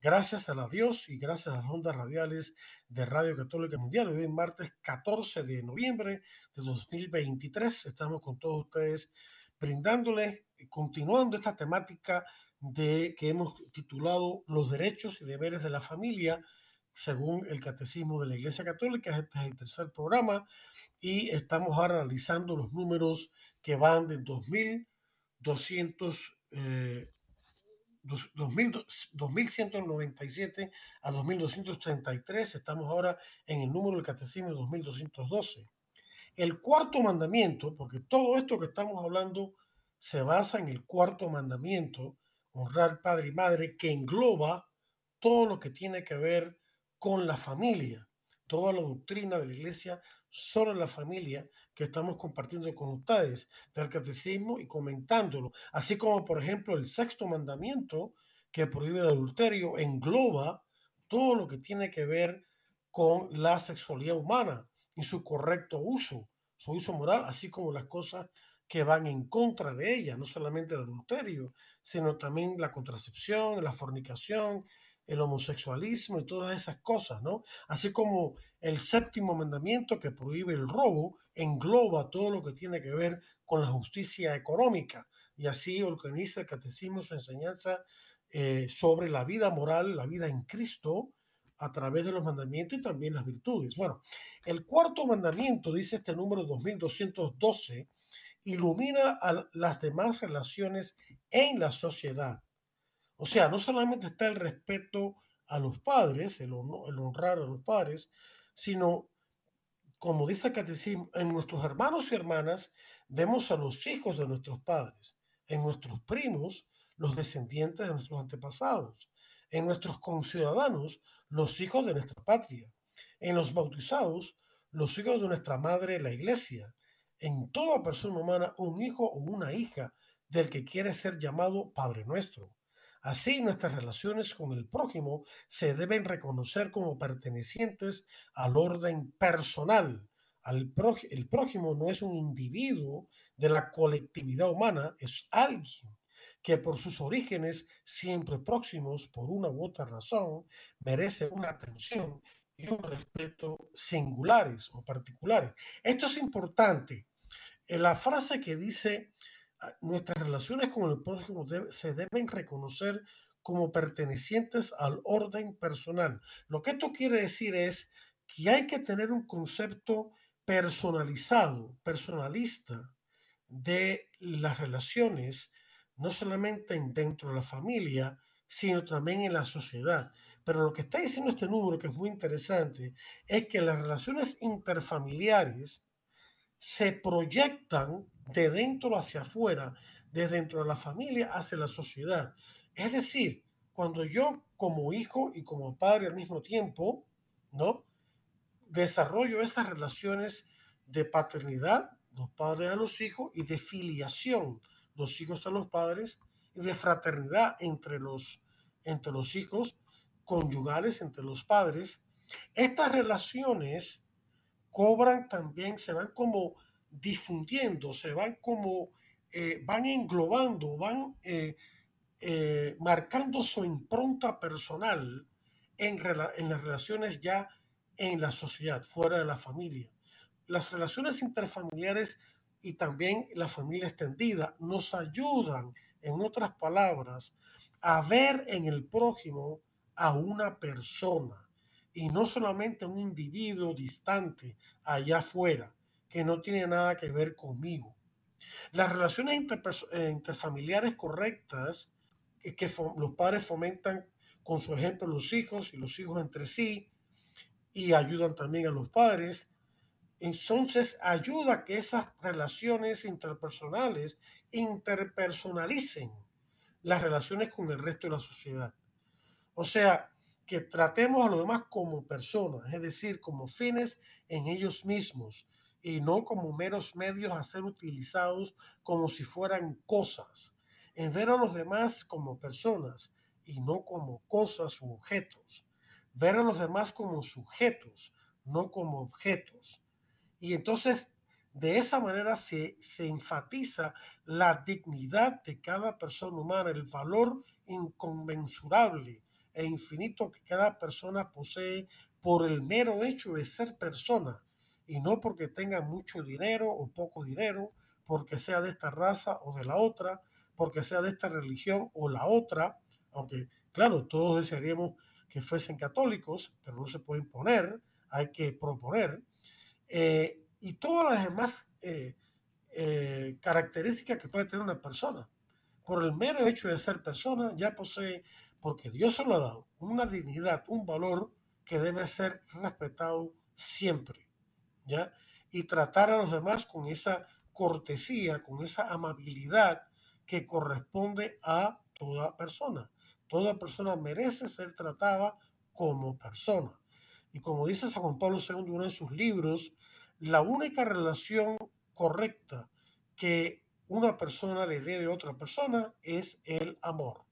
Gracias 0.00 0.48
a 0.48 0.54
la 0.54 0.68
Dios 0.68 1.08
y 1.08 1.18
gracias 1.18 1.54
a 1.54 1.58
las 1.58 1.68
ondas 1.68 1.96
radiales 1.96 2.54
de 2.88 3.04
Radio 3.04 3.34
Católica 3.34 3.78
Mundial. 3.78 4.08
Hoy 4.08 4.22
es 4.22 4.30
martes 4.30 4.72
14 4.82 5.42
de 5.42 5.64
noviembre 5.64 6.22
de 6.54 6.62
2023. 6.62 7.86
Estamos 7.86 8.22
con 8.22 8.38
todos 8.38 8.66
ustedes 8.66 9.10
brindándoles, 9.58 10.42
continuando 10.68 11.36
esta 11.36 11.56
temática 11.56 12.24
de 12.60 13.16
que 13.18 13.28
hemos 13.28 13.60
titulado 13.72 14.44
Los 14.46 14.70
derechos 14.70 15.20
y 15.20 15.24
deberes 15.24 15.64
de 15.64 15.70
la 15.70 15.80
familia 15.80 16.44
según 16.98 17.46
el 17.48 17.60
Catecismo 17.60 18.20
de 18.20 18.26
la 18.26 18.36
Iglesia 18.36 18.64
Católica. 18.64 19.16
Este 19.16 19.38
es 19.38 19.44
el 19.44 19.56
tercer 19.56 19.92
programa 19.92 20.44
y 20.98 21.30
estamos 21.30 21.78
ahora 21.78 22.00
analizando 22.00 22.56
los 22.56 22.72
números 22.72 23.32
que 23.62 23.76
van 23.76 24.08
de 24.08 24.18
2200, 24.18 26.36
eh, 26.50 27.08
2197 28.02 30.72
a 31.02 31.12
2233. 31.12 32.56
Estamos 32.56 32.90
ahora 32.90 33.16
en 33.46 33.62
el 33.62 33.72
número 33.72 33.94
del 33.96 34.04
Catecismo 34.04 34.48
de 34.48 34.56
2212. 34.56 35.70
El 36.34 36.60
cuarto 36.60 37.00
mandamiento, 37.00 37.76
porque 37.76 38.00
todo 38.00 38.36
esto 38.36 38.58
que 38.58 38.66
estamos 38.66 39.00
hablando 39.04 39.54
se 39.98 40.22
basa 40.22 40.58
en 40.58 40.68
el 40.68 40.84
cuarto 40.84 41.30
mandamiento, 41.30 42.18
honrar 42.52 43.02
padre 43.02 43.28
y 43.28 43.32
madre, 43.32 43.76
que 43.76 43.92
engloba 43.92 44.68
todo 45.20 45.46
lo 45.46 45.60
que 45.60 45.70
tiene 45.70 46.02
que 46.02 46.16
ver 46.16 46.57
con 46.98 47.26
la 47.26 47.36
familia. 47.36 48.06
Toda 48.46 48.72
la 48.72 48.80
doctrina 48.80 49.38
de 49.38 49.46
la 49.46 49.54
iglesia 49.54 50.00
sobre 50.30 50.74
la 50.74 50.86
familia 50.86 51.48
que 51.74 51.84
estamos 51.84 52.16
compartiendo 52.16 52.74
con 52.74 52.90
ustedes 52.90 53.48
del 53.74 53.88
catecismo 53.88 54.58
y 54.58 54.66
comentándolo. 54.66 55.52
Así 55.72 55.96
como, 55.96 56.24
por 56.24 56.42
ejemplo, 56.42 56.76
el 56.76 56.86
sexto 56.86 57.26
mandamiento 57.26 58.14
que 58.50 58.66
prohíbe 58.66 59.00
el 59.00 59.08
adulterio 59.08 59.78
engloba 59.78 60.62
todo 61.06 61.34
lo 61.34 61.46
que 61.46 61.58
tiene 61.58 61.90
que 61.90 62.04
ver 62.04 62.46
con 62.90 63.28
la 63.30 63.60
sexualidad 63.60 64.16
humana 64.16 64.68
y 64.96 65.04
su 65.04 65.22
correcto 65.22 65.78
uso, 65.78 66.28
su 66.56 66.72
uso 66.72 66.92
moral, 66.92 67.24
así 67.24 67.50
como 67.50 67.72
las 67.72 67.84
cosas 67.84 68.26
que 68.66 68.82
van 68.82 69.06
en 69.06 69.28
contra 69.28 69.72
de 69.72 69.94
ella, 69.94 70.16
no 70.16 70.24
solamente 70.24 70.74
el 70.74 70.82
adulterio, 70.82 71.54
sino 71.80 72.18
también 72.18 72.54
la 72.58 72.70
contracepción, 72.70 73.64
la 73.64 73.72
fornicación, 73.72 74.66
el 75.08 75.20
homosexualismo 75.22 76.20
y 76.20 76.26
todas 76.26 76.54
esas 76.54 76.78
cosas, 76.82 77.22
¿no? 77.22 77.42
Así 77.66 77.90
como 77.90 78.36
el 78.60 78.78
séptimo 78.78 79.34
mandamiento 79.34 79.98
que 79.98 80.12
prohíbe 80.12 80.52
el 80.52 80.68
robo 80.68 81.16
engloba 81.34 82.10
todo 82.10 82.30
lo 82.30 82.42
que 82.42 82.52
tiene 82.52 82.80
que 82.82 82.94
ver 82.94 83.20
con 83.44 83.62
la 83.62 83.68
justicia 83.68 84.36
económica 84.36 85.08
y 85.36 85.46
así 85.46 85.82
organiza 85.82 86.40
el 86.40 86.46
catecismo 86.46 87.02
su 87.02 87.14
enseñanza 87.14 87.80
eh, 88.30 88.66
sobre 88.68 89.08
la 89.08 89.24
vida 89.24 89.50
moral, 89.50 89.96
la 89.96 90.06
vida 90.06 90.28
en 90.28 90.42
Cristo 90.42 91.14
a 91.56 91.72
través 91.72 92.04
de 92.04 92.12
los 92.12 92.22
mandamientos 92.22 92.78
y 92.78 92.82
también 92.82 93.14
las 93.14 93.24
virtudes. 93.24 93.74
Bueno, 93.76 94.02
el 94.44 94.66
cuarto 94.66 95.06
mandamiento, 95.06 95.72
dice 95.72 95.96
este 95.96 96.14
número 96.14 96.44
2212, 96.44 97.88
ilumina 98.44 99.18
a 99.20 99.48
las 99.54 99.80
demás 99.80 100.20
relaciones 100.20 100.96
en 101.30 101.58
la 101.58 101.72
sociedad. 101.72 102.42
O 103.20 103.26
sea, 103.26 103.48
no 103.48 103.58
solamente 103.58 104.06
está 104.06 104.28
el 104.28 104.36
respeto 104.36 105.16
a 105.48 105.58
los 105.58 105.80
padres, 105.80 106.40
el, 106.40 106.52
honrar 106.52 107.38
a 107.38 107.46
los 107.46 107.60
padres, 107.64 108.12
sino, 108.54 109.10
como 109.98 110.26
dice 110.26 110.48
el 110.48 110.54
catecismo, 110.54 111.10
en 111.14 111.28
nuestros 111.28 111.64
hermanos 111.64 112.12
y 112.12 112.14
hermanas 112.14 112.72
vemos 113.08 113.50
a 113.50 113.56
los 113.56 113.84
hijos 113.88 114.18
de 114.18 114.28
nuestros 114.28 114.60
padres, 114.60 115.16
en 115.48 115.62
nuestros 115.64 116.00
primos, 116.02 116.70
los 116.96 117.16
descendientes 117.16 117.88
de 117.88 117.92
nuestros 117.92 118.20
antepasados, 118.20 119.10
en 119.50 119.66
nuestros 119.66 119.98
conciudadanos, 119.98 121.02
los 121.28 121.60
hijos 121.60 121.84
de 121.86 121.94
nuestra 121.94 122.22
patria, 122.22 122.72
en 123.18 123.34
los 123.34 123.52
bautizados, 123.52 124.36
los 124.70 124.96
hijos 124.96 125.20
de 125.20 125.26
nuestra 125.26 125.58
madre, 125.58 126.00
la 126.00 126.12
iglesia, 126.12 126.72
en 127.18 127.50
toda 127.50 127.82
persona 127.82 128.20
humana 128.20 128.54
un 128.58 128.80
hijo 128.80 129.04
o 129.04 129.18
una 129.18 129.52
hija 129.52 129.92
del 130.28 130.48
que 130.50 130.64
quiere 130.64 130.94
ser 130.94 131.18
llamado 131.18 131.72
Padre 131.72 132.04
nuestro. 132.04 132.52
Así 133.02 133.40
nuestras 133.40 133.74
relaciones 133.74 134.34
con 134.34 134.52
el 134.52 134.66
prójimo 134.66 135.24
se 135.46 135.74
deben 135.74 136.04
reconocer 136.04 136.70
como 136.70 136.98
pertenecientes 136.98 138.06
al 138.34 138.56
orden 138.56 139.12
personal. 139.12 140.08
Al 140.42 140.72
el 141.10 141.28
prójimo 141.28 141.74
no 141.74 141.90
es 141.90 142.02
un 142.02 142.14
individuo 142.14 143.08
de 143.36 143.50
la 143.50 143.70
colectividad 143.70 144.50
humana, 144.50 144.96
es 144.98 145.28
alguien 145.30 145.96
que 146.42 146.56
por 146.56 146.78
sus 146.78 147.00
orígenes 147.00 147.66
siempre 147.84 148.38
próximos 148.38 149.08
por 149.08 149.28
una 149.30 149.48
u 149.48 149.64
otra 149.64 149.84
razón 149.84 150.46
merece 150.80 151.28
una 151.28 151.50
atención 151.50 152.22
y 152.56 152.68
un 152.72 152.82
respeto 152.82 153.68
singulares 153.74 154.70
o 154.72 154.82
particulares. 154.82 155.52
Esto 155.82 156.06
es 156.06 156.16
importante. 156.16 157.06
En 157.66 157.82
la 157.82 157.94
frase 157.94 158.40
que 158.40 158.56
dice 158.56 159.12
nuestras 159.80 160.18
relaciones 160.18 160.68
con 160.68 160.90
el 160.90 161.02
prójimo 161.02 161.46
se 161.70 161.94
deben 161.94 162.28
reconocer 162.28 163.02
como 163.42 163.72
pertenecientes 163.72 164.72
al 164.78 165.00
orden 165.04 165.56
personal. 165.56 166.20
Lo 166.48 166.62
que 166.62 166.72
esto 166.72 166.92
quiere 166.92 167.22
decir 167.22 167.54
es 167.54 167.90
que 168.26 168.50
hay 168.50 168.66
que 168.66 168.78
tener 168.78 169.10
un 169.10 169.26
concepto 169.26 170.12
personalizado, 170.44 171.76
personalista 171.82 172.92
de 173.48 174.10
las 174.18 174.58
relaciones, 174.58 175.52
no 175.96 176.10
solamente 176.10 176.78
dentro 176.90 177.30
de 177.30 177.36
la 177.36 177.42
familia, 177.42 178.18
sino 178.46 178.84
también 178.84 179.20
en 179.20 179.32
la 179.32 179.44
sociedad. 179.44 180.12
Pero 180.44 180.62
lo 180.62 180.72
que 180.72 180.82
está 180.82 180.98
diciendo 180.98 181.30
este 181.30 181.46
número, 181.46 181.78
que 181.78 181.88
es 181.88 181.92
muy 181.92 182.08
interesante, 182.08 182.94
es 183.26 183.48
que 183.48 183.60
las 183.60 183.80
relaciones 183.80 184.36
interfamiliares 184.40 185.84
se 186.56 186.92
proyectan 186.92 188.06
de 188.32 188.50
dentro 188.50 188.96
hacia 188.96 189.22
afuera, 189.22 189.74
de 190.12 190.28
dentro 190.28 190.62
de 190.62 190.68
la 190.68 190.76
familia 190.76 191.30
hacia 191.32 191.58
la 191.58 191.68
sociedad. 191.68 192.34
Es 192.74 192.92
decir, 192.92 193.42
cuando 193.72 194.04
yo 194.04 194.44
como 194.56 194.92
hijo 194.92 195.32
y 195.34 195.42
como 195.42 195.76
padre 195.76 196.06
al 196.06 196.14
mismo 196.14 196.42
tiempo, 196.42 197.04
¿no? 197.52 197.84
Desarrollo 198.68 199.40
esas 199.40 199.68
relaciones 199.68 200.46
de 200.86 201.04
paternidad, 201.04 201.90
los 202.12 202.30
padres 202.30 202.70
a 202.70 202.76
los 202.76 203.00
hijos, 203.00 203.30
y 203.34 203.44
de 203.44 203.58
filiación, 203.58 204.60
los 204.94 205.20
hijos 205.20 205.46
a 205.46 205.50
los 205.50 205.68
padres, 205.68 206.20
y 206.54 206.60
de 206.60 206.74
fraternidad 206.74 207.56
entre 207.60 207.98
los, 207.98 208.42
entre 208.84 209.12
los 209.12 209.36
hijos, 209.36 209.78
conyugales 210.24 211.00
entre 211.00 211.22
los 211.24 211.44
padres, 211.44 212.02
estas 212.54 212.92
relaciones 212.92 214.02
cobran 214.70 215.28
también, 215.28 215.78
se 215.78 215.92
van 215.92 216.08
como 216.14 216.56
difundiendo, 216.90 217.94
se 217.94 218.12
van 218.12 218.38
como, 218.40 218.90
eh, 219.30 219.62
van 219.64 219.84
englobando, 219.86 220.76
van 220.76 221.16
eh, 221.22 221.56
eh, 222.20 222.76
marcando 222.80 223.42
su 223.42 223.64
impronta 223.64 224.40
personal 224.40 225.26
en, 225.76 225.98
en 226.36 226.48
las 226.48 226.62
relaciones 226.62 227.20
ya 227.20 227.48
en 227.96 228.20
la 228.20 228.32
sociedad, 228.32 228.82
fuera 228.82 229.18
de 229.18 229.24
la 229.24 229.36
familia. 229.36 229.90
Las 230.46 230.70
relaciones 230.72 231.20
interfamiliares 231.22 232.18
y 232.62 232.74
también 232.74 233.28
la 233.34 233.48
familia 233.48 233.88
extendida 233.88 234.56
nos 234.58 234.94
ayudan, 234.94 235.74
en 236.00 236.20
otras 236.20 236.54
palabras, 236.54 237.34
a 237.80 238.00
ver 238.02 238.44
en 238.46 238.66
el 238.66 238.84
prójimo 238.84 239.60
a 239.96 240.12
una 240.12 240.58
persona 240.58 241.48
y 241.92 242.08
no 242.08 242.24
solamente 242.24 242.86
un 242.86 242.98
individuo 242.98 243.74
distante 243.74 244.56
allá 244.84 245.18
afuera 245.18 245.74
que 246.08 246.24
no 246.24 246.40
tiene 246.40 246.66
nada 246.66 246.96
que 246.96 247.10
ver 247.10 247.36
conmigo. 247.36 247.94
Las 248.72 248.92
relaciones 248.92 249.40
eh, 249.92 250.10
interfamiliares 250.10 250.96
correctas 250.96 251.92
eh, 252.42 252.54
que 252.54 252.70
los 252.96 253.14
padres 253.14 253.44
fomentan 253.44 254.06
con 254.42 254.60
su 254.60 254.74
ejemplo 254.74 255.06
los 255.06 255.32
hijos 255.32 255.74
y 255.74 255.76
los 255.76 255.98
hijos 255.98 256.20
entre 256.20 256.46
sí 256.46 256.88
y 257.72 257.92
ayudan 257.92 258.34
también 258.34 258.66
a 258.66 258.70
los 258.70 258.88
padres. 258.88 259.48
Entonces 260.20 260.98
ayuda 261.02 261.52
a 261.52 261.64
que 261.64 261.78
esas 261.78 262.08
relaciones 262.20 263.04
interpersonales 263.04 264.18
interpersonalicen 264.50 266.10
las 266.82 267.02
relaciones 267.02 267.52
con 267.52 267.70
el 267.70 267.78
resto 267.78 268.06
de 268.06 268.12
la 268.12 268.20
sociedad. 268.20 268.74
O 269.54 269.64
sea, 269.64 270.10
que 270.46 270.60
tratemos 270.60 271.26
a 271.26 271.28
los 271.28 271.40
demás 271.40 271.64
como 271.68 272.06
personas, 272.06 272.72
es 272.72 272.80
decir, 272.80 273.20
como 273.20 273.48
fines 273.48 274.00
en 274.28 274.46
ellos 274.46 274.86
mismos 274.86 275.46
y 275.82 276.00
no 276.00 276.24
como 276.24 276.52
meros 276.52 276.96
medios 276.96 277.32
a 277.32 277.44
ser 277.44 277.62
utilizados 277.62 278.54
como 278.82 279.08
si 279.08 279.24
fueran 279.24 279.74
cosas. 279.86 280.56
En 280.94 281.12
ver 281.12 281.30
a 281.30 281.36
los 281.36 281.54
demás 281.54 282.04
como 282.04 282.38
personas 282.38 283.14
y 283.44 283.60
no 283.60 283.84
como 283.84 284.22
cosas 284.28 284.80
u 284.82 284.92
objetos. 284.92 285.64
Ver 286.14 286.36
a 286.36 286.42
los 286.42 286.58
demás 286.58 286.92
como 286.92 287.22
sujetos, 287.22 288.14
no 288.44 288.70
como 288.70 289.00
objetos. 289.00 289.82
Y 290.40 290.54
entonces, 290.54 291.12
de 291.52 291.78
esa 291.78 292.00
manera 292.00 292.36
se, 292.36 292.76
se 292.80 293.06
enfatiza 293.06 293.94
la 294.24 294.62
dignidad 294.66 295.42
de 295.44 295.60
cada 295.60 295.96
persona 295.98 296.36
humana, 296.36 296.70
el 296.70 296.82
valor 296.84 297.44
inconmensurable 297.66 299.22
e 299.54 299.64
infinito 299.64 300.30
que 300.30 300.40
cada 300.42 300.78
persona 300.78 301.30
posee 301.30 301.88
por 302.20 302.46
el 302.46 302.62
mero 302.62 303.04
hecho 303.04 303.34
de 303.34 303.44
ser 303.44 303.76
persona 303.76 304.42
y 304.88 305.00
no 305.00 305.20
porque 305.20 305.46
tenga 305.48 305.82
mucho 305.82 306.22
dinero 306.22 306.70
o 306.70 306.88
poco 306.88 307.24
dinero, 307.24 307.72
porque 308.06 308.38
sea 308.38 308.60
de 308.60 308.70
esta 308.70 308.90
raza 308.90 309.38
o 309.42 309.56
de 309.56 309.64
la 309.64 309.76
otra, 309.76 310.22
porque 310.56 310.82
sea 310.82 311.02
de 311.02 311.10
esta 311.10 311.28
religión 311.28 311.90
o 311.92 312.08
la 312.08 312.26
otra, 312.26 312.78
aunque 313.12 313.48
claro, 313.70 314.06
todos 314.06 314.38
desearíamos 314.38 314.94
que 315.28 315.42
fuesen 315.42 315.76
católicos, 315.76 316.54
pero 316.64 316.78
no 316.78 316.86
se 316.86 316.98
puede 316.98 317.20
imponer, 317.20 317.80
hay 318.10 318.32
que 318.32 318.52
proponer, 318.52 319.22
eh, 319.88 320.42
y 320.60 320.74
todas 320.74 321.12
las 321.12 321.24
demás 321.24 321.66
eh, 321.82 322.16
eh, 322.72 323.36
características 323.40 324.18
que 324.18 324.28
puede 324.28 324.46
tener 324.46 324.64
una 324.64 324.80
persona. 324.80 325.28
Por 325.84 326.02
el 326.02 326.14
mero 326.14 326.46
hecho 326.46 326.68
de 326.68 326.78
ser 326.78 327.02
persona, 327.02 327.52
ya 327.54 327.74
posee 327.74 328.24
porque 328.60 328.90
Dios 328.90 329.14
se 329.14 329.24
lo 329.24 329.34
ha 329.34 329.38
dado, 329.38 329.68
una 329.78 330.06
dignidad, 330.06 330.64
un 330.66 330.84
valor 330.84 331.30
que 331.64 331.78
debe 331.78 332.06
ser 332.06 332.42
respetado 332.54 333.32
siempre, 333.54 334.27
Y 335.50 335.64
tratar 335.64 336.10
a 336.10 336.18
los 336.18 336.30
demás 336.30 336.66
con 336.66 336.88
esa 336.88 337.26
cortesía, 337.52 338.42
con 338.42 338.62
esa 338.62 338.92
amabilidad 338.92 339.82
que 340.26 340.46
corresponde 340.46 341.38
a 341.42 341.80
toda 341.94 342.36
persona. 342.36 342.90
Toda 343.28 343.58
persona 343.58 343.96
merece 343.96 344.48
ser 344.48 344.74
tratada 344.74 345.36
como 345.72 346.16
persona. 346.16 346.78
Y 347.32 347.40
como 347.40 347.66
dice 347.66 347.88
San 347.88 348.02
Juan 348.02 348.18
Pablo 348.18 348.38
II 348.38 348.70
uno 348.70 348.84
de 348.84 348.90
sus 348.90 349.10
libros, 349.10 349.74
la 350.18 350.40
única 350.40 350.84
relación 350.84 351.58
correcta 351.92 352.68
que 353.16 353.62
una 353.88 354.16
persona 354.16 354.66
le 354.66 354.80
debe 354.80 355.06
a 355.06 355.10
otra 355.10 355.36
persona 355.36 355.94
es 356.02 356.40
el 356.44 356.78
amor. 356.82 357.24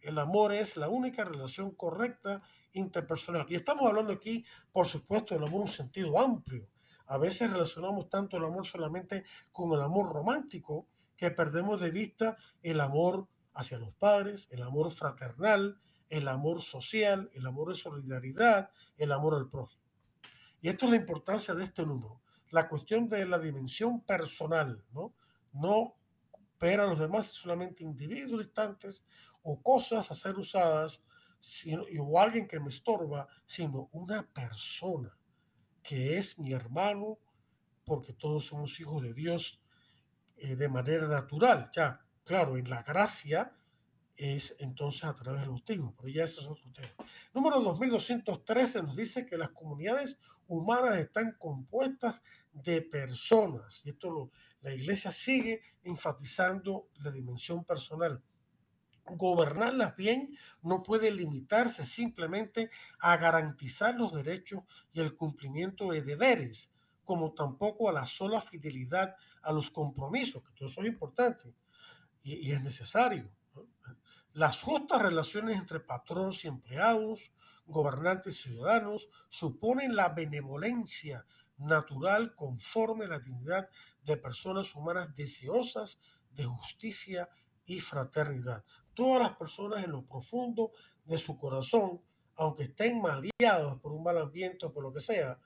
El 0.00 0.18
amor 0.18 0.52
es 0.52 0.76
la 0.76 0.88
única 0.88 1.24
relación 1.24 1.72
correcta 1.74 2.40
interpersonal. 2.72 3.46
Y 3.48 3.56
estamos 3.56 3.86
hablando 3.86 4.12
aquí, 4.12 4.44
por 4.72 4.86
supuesto, 4.86 5.34
del 5.34 5.44
amor 5.44 5.56
en 5.56 5.62
un 5.62 5.68
sentido 5.68 6.18
amplio. 6.18 6.68
A 7.06 7.18
veces 7.18 7.50
relacionamos 7.50 8.08
tanto 8.08 8.36
el 8.36 8.44
amor 8.44 8.66
solamente 8.66 9.24
con 9.50 9.72
el 9.72 9.80
amor 9.80 10.12
romántico 10.12 10.86
que 11.16 11.30
perdemos 11.30 11.80
de 11.80 11.90
vista 11.90 12.36
el 12.62 12.80
amor 12.80 13.28
hacia 13.54 13.78
los 13.78 13.92
padres, 13.94 14.48
el 14.52 14.62
amor 14.62 14.90
fraternal, 14.92 15.80
el 16.08 16.28
amor 16.28 16.62
social, 16.62 17.30
el 17.34 17.46
amor 17.46 17.70
de 17.70 17.74
solidaridad, 17.74 18.70
el 18.96 19.12
amor 19.12 19.34
al 19.34 19.48
prójimo. 19.48 19.82
Y 20.60 20.68
esto 20.68 20.86
es 20.86 20.92
la 20.92 20.96
importancia 20.96 21.54
de 21.54 21.64
este 21.64 21.84
número, 21.84 22.20
la 22.50 22.68
cuestión 22.68 23.08
de 23.08 23.26
la 23.26 23.38
dimensión 23.38 24.00
personal, 24.02 24.84
¿no? 24.92 25.14
No 25.52 25.96
ver 26.60 26.80
a 26.80 26.86
los 26.86 26.98
demás 26.98 27.26
solamente 27.28 27.84
individuos 27.84 28.40
distantes 28.40 29.04
o 29.42 29.62
cosas 29.62 30.10
a 30.10 30.14
ser 30.14 30.36
usadas, 30.36 31.04
sino, 31.38 31.84
o 32.00 32.20
alguien 32.20 32.46
que 32.46 32.60
me 32.60 32.68
estorba, 32.68 33.28
sino 33.46 33.88
una 33.92 34.26
persona 34.26 35.16
que 35.82 36.18
es 36.18 36.38
mi 36.38 36.52
hermano, 36.52 37.18
porque 37.84 38.12
todos 38.12 38.46
somos 38.46 38.78
hijos 38.80 39.02
de 39.02 39.14
Dios 39.14 39.60
eh, 40.36 40.56
de 40.56 40.68
manera 40.68 41.08
natural. 41.08 41.70
Ya, 41.74 42.04
claro, 42.24 42.58
en 42.58 42.68
la 42.68 42.82
gracia 42.82 43.56
es 44.16 44.56
entonces 44.58 45.04
a 45.04 45.14
través 45.14 45.40
del 45.40 45.50
bautismo, 45.50 45.94
pero 45.96 46.08
ya 46.08 46.24
ese 46.24 46.40
es 46.40 46.46
otro. 46.46 46.70
Número 47.32 47.60
2213 47.60 48.82
nos 48.82 48.96
dice 48.96 49.24
que 49.24 49.38
las 49.38 49.50
comunidades 49.50 50.18
humanas 50.48 50.98
están 50.98 51.36
compuestas 51.38 52.22
de 52.52 52.82
personas, 52.82 53.82
y 53.84 53.90
esto 53.90 54.30
la 54.62 54.74
iglesia 54.74 55.12
sigue 55.12 55.62
enfatizando 55.84 56.88
la 56.96 57.12
dimensión 57.12 57.64
personal. 57.64 58.22
Gobernarlas 59.10 59.96
bien 59.96 60.36
no 60.62 60.82
puede 60.82 61.10
limitarse 61.10 61.86
simplemente 61.86 62.70
a 63.00 63.16
garantizar 63.16 63.94
los 63.94 64.12
derechos 64.12 64.62
y 64.92 65.00
el 65.00 65.14
cumplimiento 65.14 65.90
de 65.90 66.02
deberes, 66.02 66.72
como 67.04 67.32
tampoco 67.32 67.88
a 67.88 67.92
la 67.92 68.06
sola 68.06 68.40
fidelidad 68.40 69.16
a 69.42 69.52
los 69.52 69.70
compromisos, 69.70 70.42
que 70.42 70.52
todo 70.52 70.68
eso 70.68 70.82
es 70.82 70.88
importante 70.88 71.54
y, 72.22 72.52
es 72.52 72.60
necesario. 72.62 73.30
Las 74.34 74.62
justas 74.62 75.00
relaciones 75.00 75.58
entre 75.58 75.80
patronos 75.80 76.44
y 76.44 76.48
empleados, 76.48 77.32
gobernantes 77.66 78.40
y 78.40 78.42
ciudadanos, 78.42 79.08
suponen 79.28 79.96
la 79.96 80.10
benevolencia 80.10 81.24
natural 81.56 82.34
conforme 82.34 83.06
a 83.06 83.08
la 83.08 83.20
dignidad 83.20 83.68
de 84.04 84.16
personas 84.16 84.74
humanas 84.74 85.14
deseosas 85.14 85.98
de 86.34 86.44
justicia 86.44 87.28
y 87.66 87.80
fraternidad. 87.80 88.64
Todas 88.98 89.22
las 89.22 89.36
personas 89.36 89.84
en 89.84 89.92
lo 89.92 90.04
profundo 90.04 90.72
de 91.04 91.18
su 91.18 91.38
corazón, 91.38 92.02
aunque 92.34 92.64
estén 92.64 93.00
maleadas 93.00 93.76
por 93.80 93.92
un 93.92 94.02
mal 94.02 94.18
ambiente 94.18 94.66
o 94.66 94.72
por 94.72 94.82
lo 94.82 94.92
que 94.92 94.98
sea, 94.98 95.38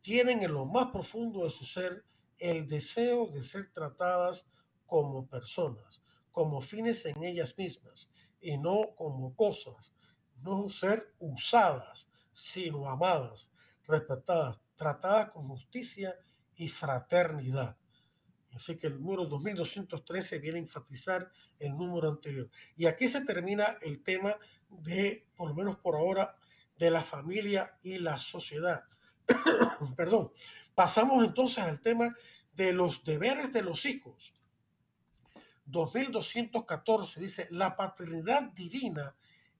tienen 0.00 0.44
en 0.44 0.52
lo 0.52 0.64
más 0.64 0.86
profundo 0.92 1.42
de 1.42 1.50
su 1.50 1.64
ser 1.64 2.04
el 2.38 2.68
deseo 2.68 3.26
de 3.32 3.42
ser 3.42 3.72
tratadas 3.72 4.46
como 4.86 5.26
personas, 5.26 6.04
como 6.30 6.60
fines 6.60 7.04
en 7.06 7.20
ellas 7.24 7.58
mismas 7.58 8.10
y 8.40 8.56
no 8.58 8.94
como 8.94 9.34
cosas, 9.34 9.92
no 10.40 10.70
ser 10.70 11.12
usadas, 11.18 12.06
sino 12.30 12.88
amadas, 12.88 13.50
respetadas, 13.88 14.60
tratadas 14.76 15.32
con 15.32 15.48
justicia 15.48 16.16
y 16.54 16.68
fraternidad. 16.68 17.76
Así 18.54 18.76
que 18.76 18.88
el 18.88 19.00
número 19.00 19.26
2213 19.26 20.38
viene 20.38 20.58
a 20.58 20.62
enfatizar 20.62 21.30
el 21.58 21.76
número 21.76 22.08
anterior. 22.08 22.50
Y 22.76 22.86
aquí 22.86 23.08
se 23.08 23.24
termina 23.24 23.78
el 23.82 24.02
tema 24.02 24.36
de, 24.68 25.26
por 25.36 25.48
lo 25.48 25.54
menos 25.54 25.76
por 25.78 25.96
ahora, 25.96 26.36
de 26.78 26.90
la 26.90 27.02
familia 27.02 27.78
y 27.82 27.98
la 27.98 28.18
sociedad. 28.18 28.84
Perdón. 29.96 30.32
Pasamos 30.74 31.24
entonces 31.24 31.58
al 31.58 31.80
tema 31.80 32.14
de 32.54 32.72
los 32.72 33.04
deberes 33.04 33.52
de 33.52 33.62
los 33.62 33.84
hijos. 33.84 34.34
2214 35.66 37.20
dice, 37.20 37.48
la 37.50 37.76
paternidad 37.76 38.42
divina 38.52 39.14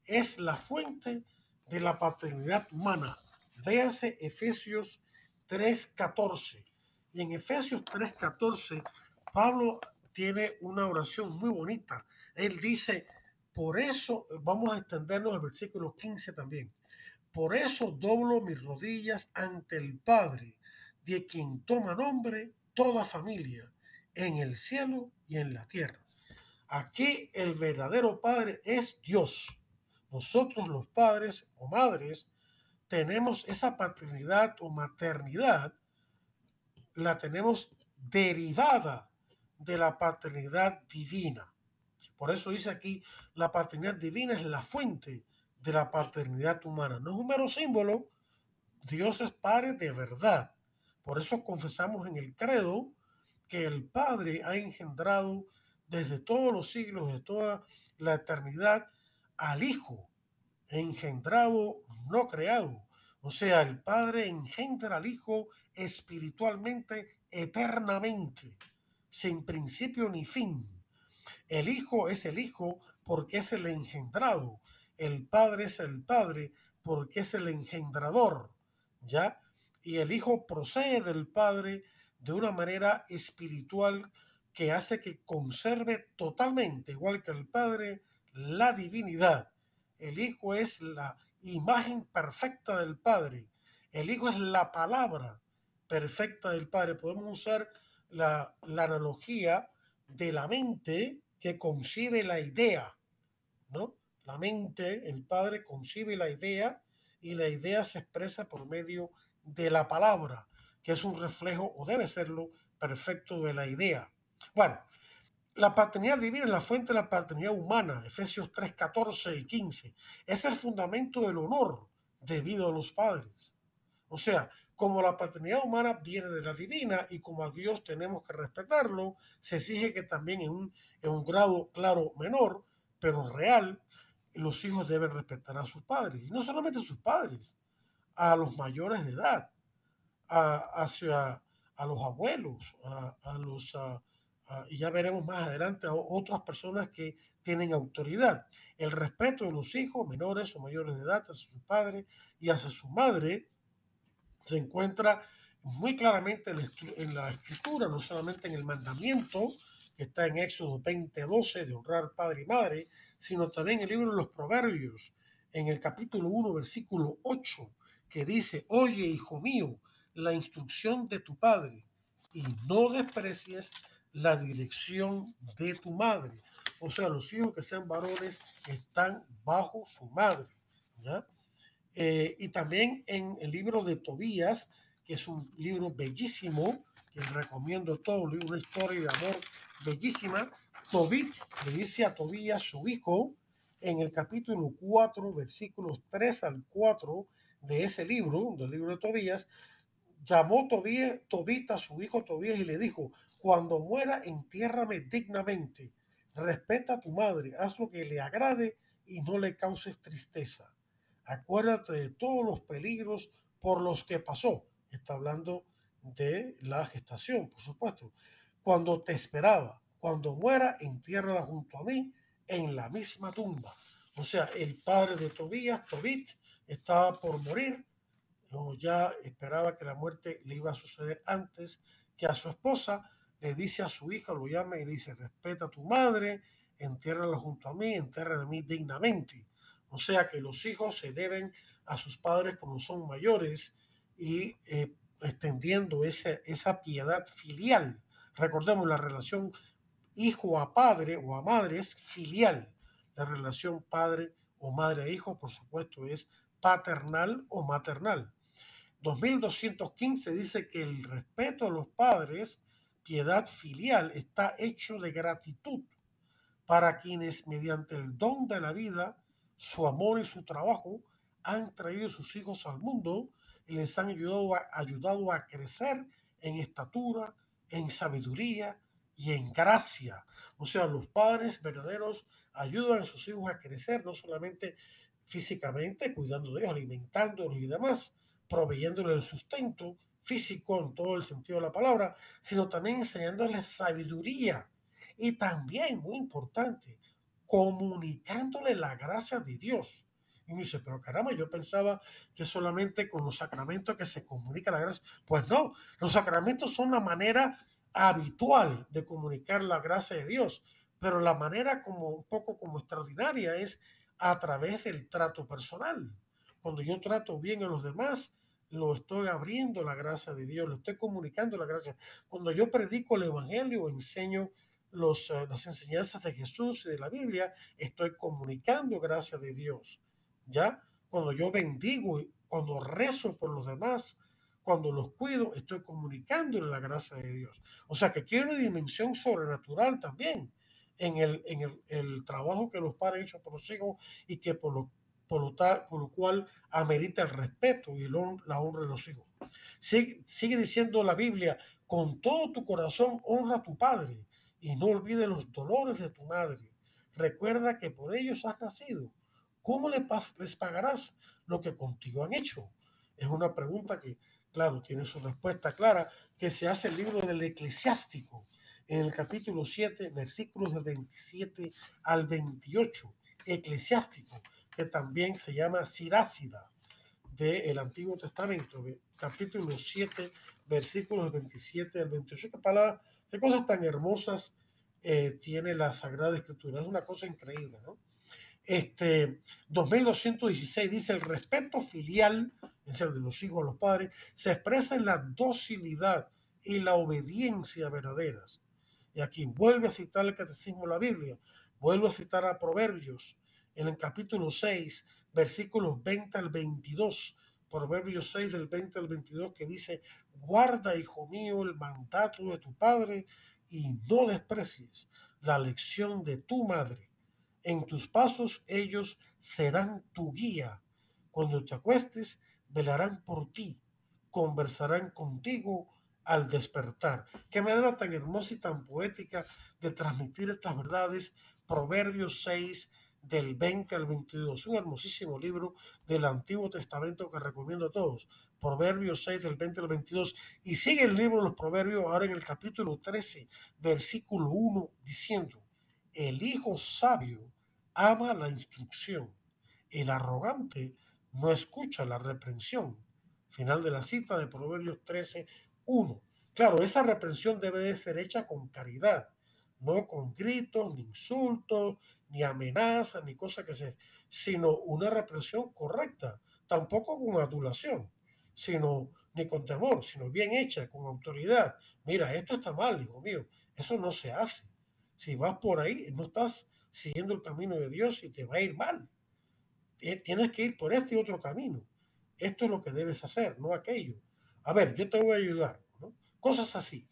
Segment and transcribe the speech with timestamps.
[0.04, 1.24] es la fuente
[1.68, 3.18] de la paternidad humana.
[3.64, 5.04] Véase Efesios
[5.48, 6.64] 3.14.
[7.12, 8.82] Y en Efesios 3.14,
[9.32, 9.80] Pablo
[10.12, 12.04] tiene una oración muy bonita.
[12.34, 13.06] Él dice,
[13.52, 16.72] por eso, vamos a extendernos al versículo 15 también.
[17.32, 20.54] Por eso doblo mis rodillas ante el Padre,
[21.04, 23.70] de quien toma nombre toda familia,
[24.14, 26.00] en el cielo y en la tierra.
[26.68, 29.58] Aquí el verdadero Padre es Dios.
[30.10, 32.28] Nosotros los padres o madres
[32.88, 35.74] tenemos esa paternidad o maternidad,
[36.98, 39.10] la tenemos derivada
[39.58, 41.52] de la paternidad divina.
[42.16, 43.02] Por eso dice aquí,
[43.34, 45.24] la paternidad divina es la fuente
[45.60, 46.98] de la paternidad humana.
[47.00, 48.10] No es un mero símbolo,
[48.82, 50.52] Dios es Padre de verdad.
[51.04, 52.92] Por eso confesamos en el credo
[53.46, 55.46] que el Padre ha engendrado
[55.88, 57.64] desde todos los siglos, de toda
[57.96, 58.86] la eternidad,
[59.36, 60.08] al Hijo,
[60.68, 62.87] engendrado, no creado.
[63.20, 68.54] O sea, el Padre engendra al Hijo espiritualmente, eternamente,
[69.08, 70.68] sin principio ni fin.
[71.48, 74.60] El Hijo es el Hijo porque es el engendrado.
[74.96, 76.52] El Padre es el Padre
[76.82, 78.50] porque es el engendrador.
[79.02, 79.40] ¿Ya?
[79.82, 81.84] Y el Hijo procede del Padre
[82.18, 84.10] de una manera espiritual
[84.52, 88.02] que hace que conserve totalmente, igual que el Padre,
[88.32, 89.50] la divinidad.
[89.98, 93.48] El Hijo es la imagen perfecta del Padre.
[93.92, 95.40] El Hijo es la palabra
[95.86, 96.94] perfecta del Padre.
[96.94, 97.68] Podemos usar
[98.10, 99.70] la, la analogía
[100.06, 102.96] de la mente que concibe la idea,
[103.68, 103.94] ¿no?
[104.24, 106.82] La mente, el Padre concibe la idea
[107.20, 109.10] y la idea se expresa por medio
[109.42, 110.46] de la palabra,
[110.82, 114.10] que es un reflejo, o debe serlo, perfecto de la idea.
[114.54, 114.78] Bueno,
[115.58, 119.92] la paternidad divina es la fuente de la paternidad humana, Efesios 3, 14 y 15.
[120.24, 121.88] Es el fundamento del honor
[122.20, 123.56] debido a los padres.
[124.08, 128.24] O sea, como la paternidad humana viene de la divina y como a Dios tenemos
[128.24, 132.64] que respetarlo, se exige que también en un, en un grado, claro, menor,
[133.00, 133.82] pero real,
[134.34, 136.22] los hijos deben respetar a sus padres.
[136.22, 137.56] Y no solamente a sus padres,
[138.14, 139.50] a los mayores de edad,
[140.28, 141.42] hacia,
[141.74, 143.76] a los abuelos, a, los...
[144.70, 148.46] y ya veremos más adelante a otras personas que tienen autoridad.
[148.76, 152.06] El respeto de los hijos menores o mayores de edad hacia su padre
[152.40, 153.48] y hacia su madre
[154.44, 155.22] se encuentra
[155.62, 156.52] muy claramente
[156.96, 159.48] en la escritura, no solamente en el mandamiento
[159.96, 162.88] que está en Éxodo 20:12 de honrar padre y madre,
[163.18, 165.12] sino también en el libro de los Proverbios,
[165.52, 167.70] en el capítulo 1, versículo 8,
[168.08, 169.80] que dice, oye, hijo mío,
[170.14, 171.84] la instrucción de tu padre
[172.32, 173.72] y no desprecies
[174.12, 176.32] la dirección de tu madre.
[176.80, 180.48] O sea, los hijos que sean varones están bajo su madre.
[181.02, 181.26] ¿ya?
[181.94, 184.68] Eh, y también en el libro de Tobías,
[185.04, 189.40] que es un libro bellísimo, que recomiendo todo, una historia de amor
[189.84, 190.50] bellísima.
[190.90, 191.34] Tobit
[191.66, 193.34] le dice a Tobías, su hijo,
[193.80, 197.26] en el capítulo 4, versículos 3 al 4
[197.62, 199.48] de ese libro, del libro de Tobías,
[200.24, 205.92] llamó Tobías, Tobit a su hijo Tobías y le dijo, cuando muera, entiérrame dignamente,
[206.34, 210.72] respeta a tu madre, haz lo que le agrade y no le causes tristeza.
[211.24, 213.30] Acuérdate de todos los peligros
[213.60, 214.66] por los que pasó.
[214.90, 215.64] Está hablando
[216.02, 218.12] de la gestación, por supuesto.
[218.62, 222.12] Cuando te esperaba, cuando muera, entiérrala junto a mí
[222.46, 223.74] en la misma tumba.
[224.16, 226.30] O sea, el padre de Tobías, Tobit,
[226.66, 227.84] estaba por morir,
[228.50, 231.82] o ya esperaba que la muerte le iba a suceder antes
[232.16, 233.10] que a su esposa,
[233.40, 236.42] le dice a su hija, lo llama y le dice, respeta a tu madre,
[236.78, 239.46] entiérrala junto a mí, entiérrala a mí dignamente.
[239.90, 241.52] O sea que los hijos se deben
[241.86, 243.74] a sus padres como son mayores
[244.16, 248.00] y eh, extendiendo ese, esa piedad filial.
[248.34, 249.52] Recordemos la relación
[250.14, 252.72] hijo a padre o a madre es filial.
[253.14, 256.30] La relación padre o madre a hijo, por supuesto, es
[256.60, 258.32] paternal o maternal.
[259.00, 262.60] 2215 dice que el respeto a los padres,
[263.08, 265.82] piedad filial, está hecho de gratitud
[266.66, 269.16] para quienes mediante el don de la vida,
[269.56, 271.00] su amor y su trabajo
[271.42, 273.30] han traído sus hijos al mundo
[273.66, 276.04] y les han ayudado a, ayudado a crecer
[276.42, 277.34] en estatura,
[277.70, 278.78] en sabiduría
[279.16, 280.26] y en gracia.
[280.58, 284.76] O sea, los padres verdaderos ayudan a sus hijos a crecer, no solamente
[285.24, 288.14] físicamente, cuidando de ellos, alimentándolos y demás,
[288.50, 289.96] proveyéndoles el sustento
[290.28, 294.68] físico en todo el sentido de la palabra, sino también enseñándoles sabiduría
[295.16, 296.98] y también, muy importante,
[297.46, 300.06] comunicándole la gracia de Dios.
[300.46, 302.00] Y me dice, pero caramba, yo pensaba
[302.34, 305.02] que solamente con los sacramentos que se comunica la gracia.
[305.26, 307.58] Pues no, los sacramentos son la manera
[307.94, 310.62] habitual de comunicar la gracia de Dios,
[310.98, 313.80] pero la manera como un poco como extraordinaria es
[314.18, 316.14] a través del trato personal.
[316.60, 318.37] Cuando yo trato bien a los demás,
[318.70, 321.96] lo estoy abriendo la gracia de Dios, lo estoy comunicando la gracia.
[322.28, 324.50] Cuando yo predico el Evangelio, enseño
[324.90, 330.00] los, eh, las enseñanzas de Jesús y de la Biblia, estoy comunicando gracia de Dios.
[330.46, 330.82] ¿Ya?
[331.10, 334.18] Cuando yo bendigo, cuando rezo por los demás,
[334.62, 337.62] cuando los cuido, estoy comunicándole la gracia de Dios.
[337.86, 340.52] O sea que quiero una dimensión sobrenatural también
[340.98, 343.96] en el, en el, el trabajo que los padres han hecho por los hijos
[344.26, 344.90] y que por lo,
[345.28, 349.26] por lo, cual amerita el respeto y la honra de los hijos.
[349.78, 354.26] Sigue, sigue diciendo la Biblia, con todo tu corazón honra a tu padre
[354.60, 356.62] y no olvides los dolores de tu madre.
[357.14, 359.10] Recuerda que por ellos has nacido.
[359.62, 361.14] ¿Cómo les pagarás
[361.46, 362.70] lo que contigo han hecho?
[363.16, 364.16] Es una pregunta que
[364.52, 368.46] claro, tiene su respuesta clara, que se hace el libro del eclesiástico
[368.86, 371.72] en el capítulo 7, versículos del 27
[372.04, 373.14] al 28,
[373.44, 374.42] eclesiástico,
[374.78, 376.70] que también se llama Sirácida
[377.36, 378.84] del Antiguo Testamento,
[379.16, 380.30] capítulo 7,
[380.68, 382.48] versículos del 27 al 28.
[382.52, 384.54] ¿Qué, palabra, qué cosas tan hermosas
[385.02, 386.80] eh, tiene la Sagrada Escritura?
[386.80, 387.98] Es una cosa increíble, ¿no?
[388.64, 392.52] Este 2216 dice el respeto filial
[392.86, 396.28] es el de los hijos a los padres, se expresa en la docilidad
[396.62, 398.62] y la obediencia verdaderas.
[399.12, 401.36] Y aquí vuelve a citar el catecismo de la Biblia,
[401.80, 403.36] vuelve a citar a Proverbios
[403.78, 407.36] en el capítulo 6, versículos 20 al 22.
[407.70, 410.02] Proverbios 6 del 20 al 22 que dice,
[410.40, 413.24] guarda, hijo mío, el mandato de tu padre
[413.70, 415.08] y no desprecies
[415.42, 417.08] la lección de tu madre.
[417.62, 420.82] En tus pasos ellos serán tu guía.
[421.30, 423.80] Cuando te acuestes, velarán por ti,
[424.32, 425.86] conversarán contigo
[426.24, 427.26] al despertar.
[427.48, 429.46] Qué manera tan hermosa y tan poética
[429.80, 431.32] de transmitir estas verdades.
[431.64, 432.90] Proverbios 6,
[433.28, 434.66] del 20 al 22.
[434.66, 435.74] Un hermosísimo libro
[436.06, 438.28] del Antiguo Testamento que recomiendo a todos.
[438.60, 440.34] Proverbios 6 del 20 al 22.
[440.64, 443.48] Y sigue el libro de los Proverbios ahora en el capítulo 13,
[443.78, 445.62] versículo 1, diciendo,
[446.14, 447.52] el hijo sabio
[447.94, 449.32] ama la instrucción,
[449.90, 450.94] el arrogante
[451.32, 452.96] no escucha la reprensión.
[453.50, 455.46] Final de la cita de Proverbios 13,
[455.86, 456.22] 1.
[456.54, 459.28] Claro, esa reprensión debe de ser hecha con caridad,
[459.80, 461.96] no con gritos, ni insultos,
[462.30, 463.96] ni amenazas, ni cosas que se,
[464.28, 468.10] sino una reprensión correcta, tampoco con adulación,
[468.54, 471.76] sino ni con temor, sino bien hecha, con autoridad.
[472.04, 473.46] Mira, esto está mal, hijo mío.
[473.76, 474.64] Eso no se hace.
[475.14, 478.60] Si vas por ahí, no estás siguiendo el camino de Dios y te va a
[478.60, 479.08] ir mal.
[480.00, 481.82] Eh, tienes que ir por este otro camino.
[482.36, 484.14] Esto es lo que debes hacer, no aquello.
[484.64, 485.80] A ver, yo te voy a ayudar.
[486.40, 487.08] Cosas así.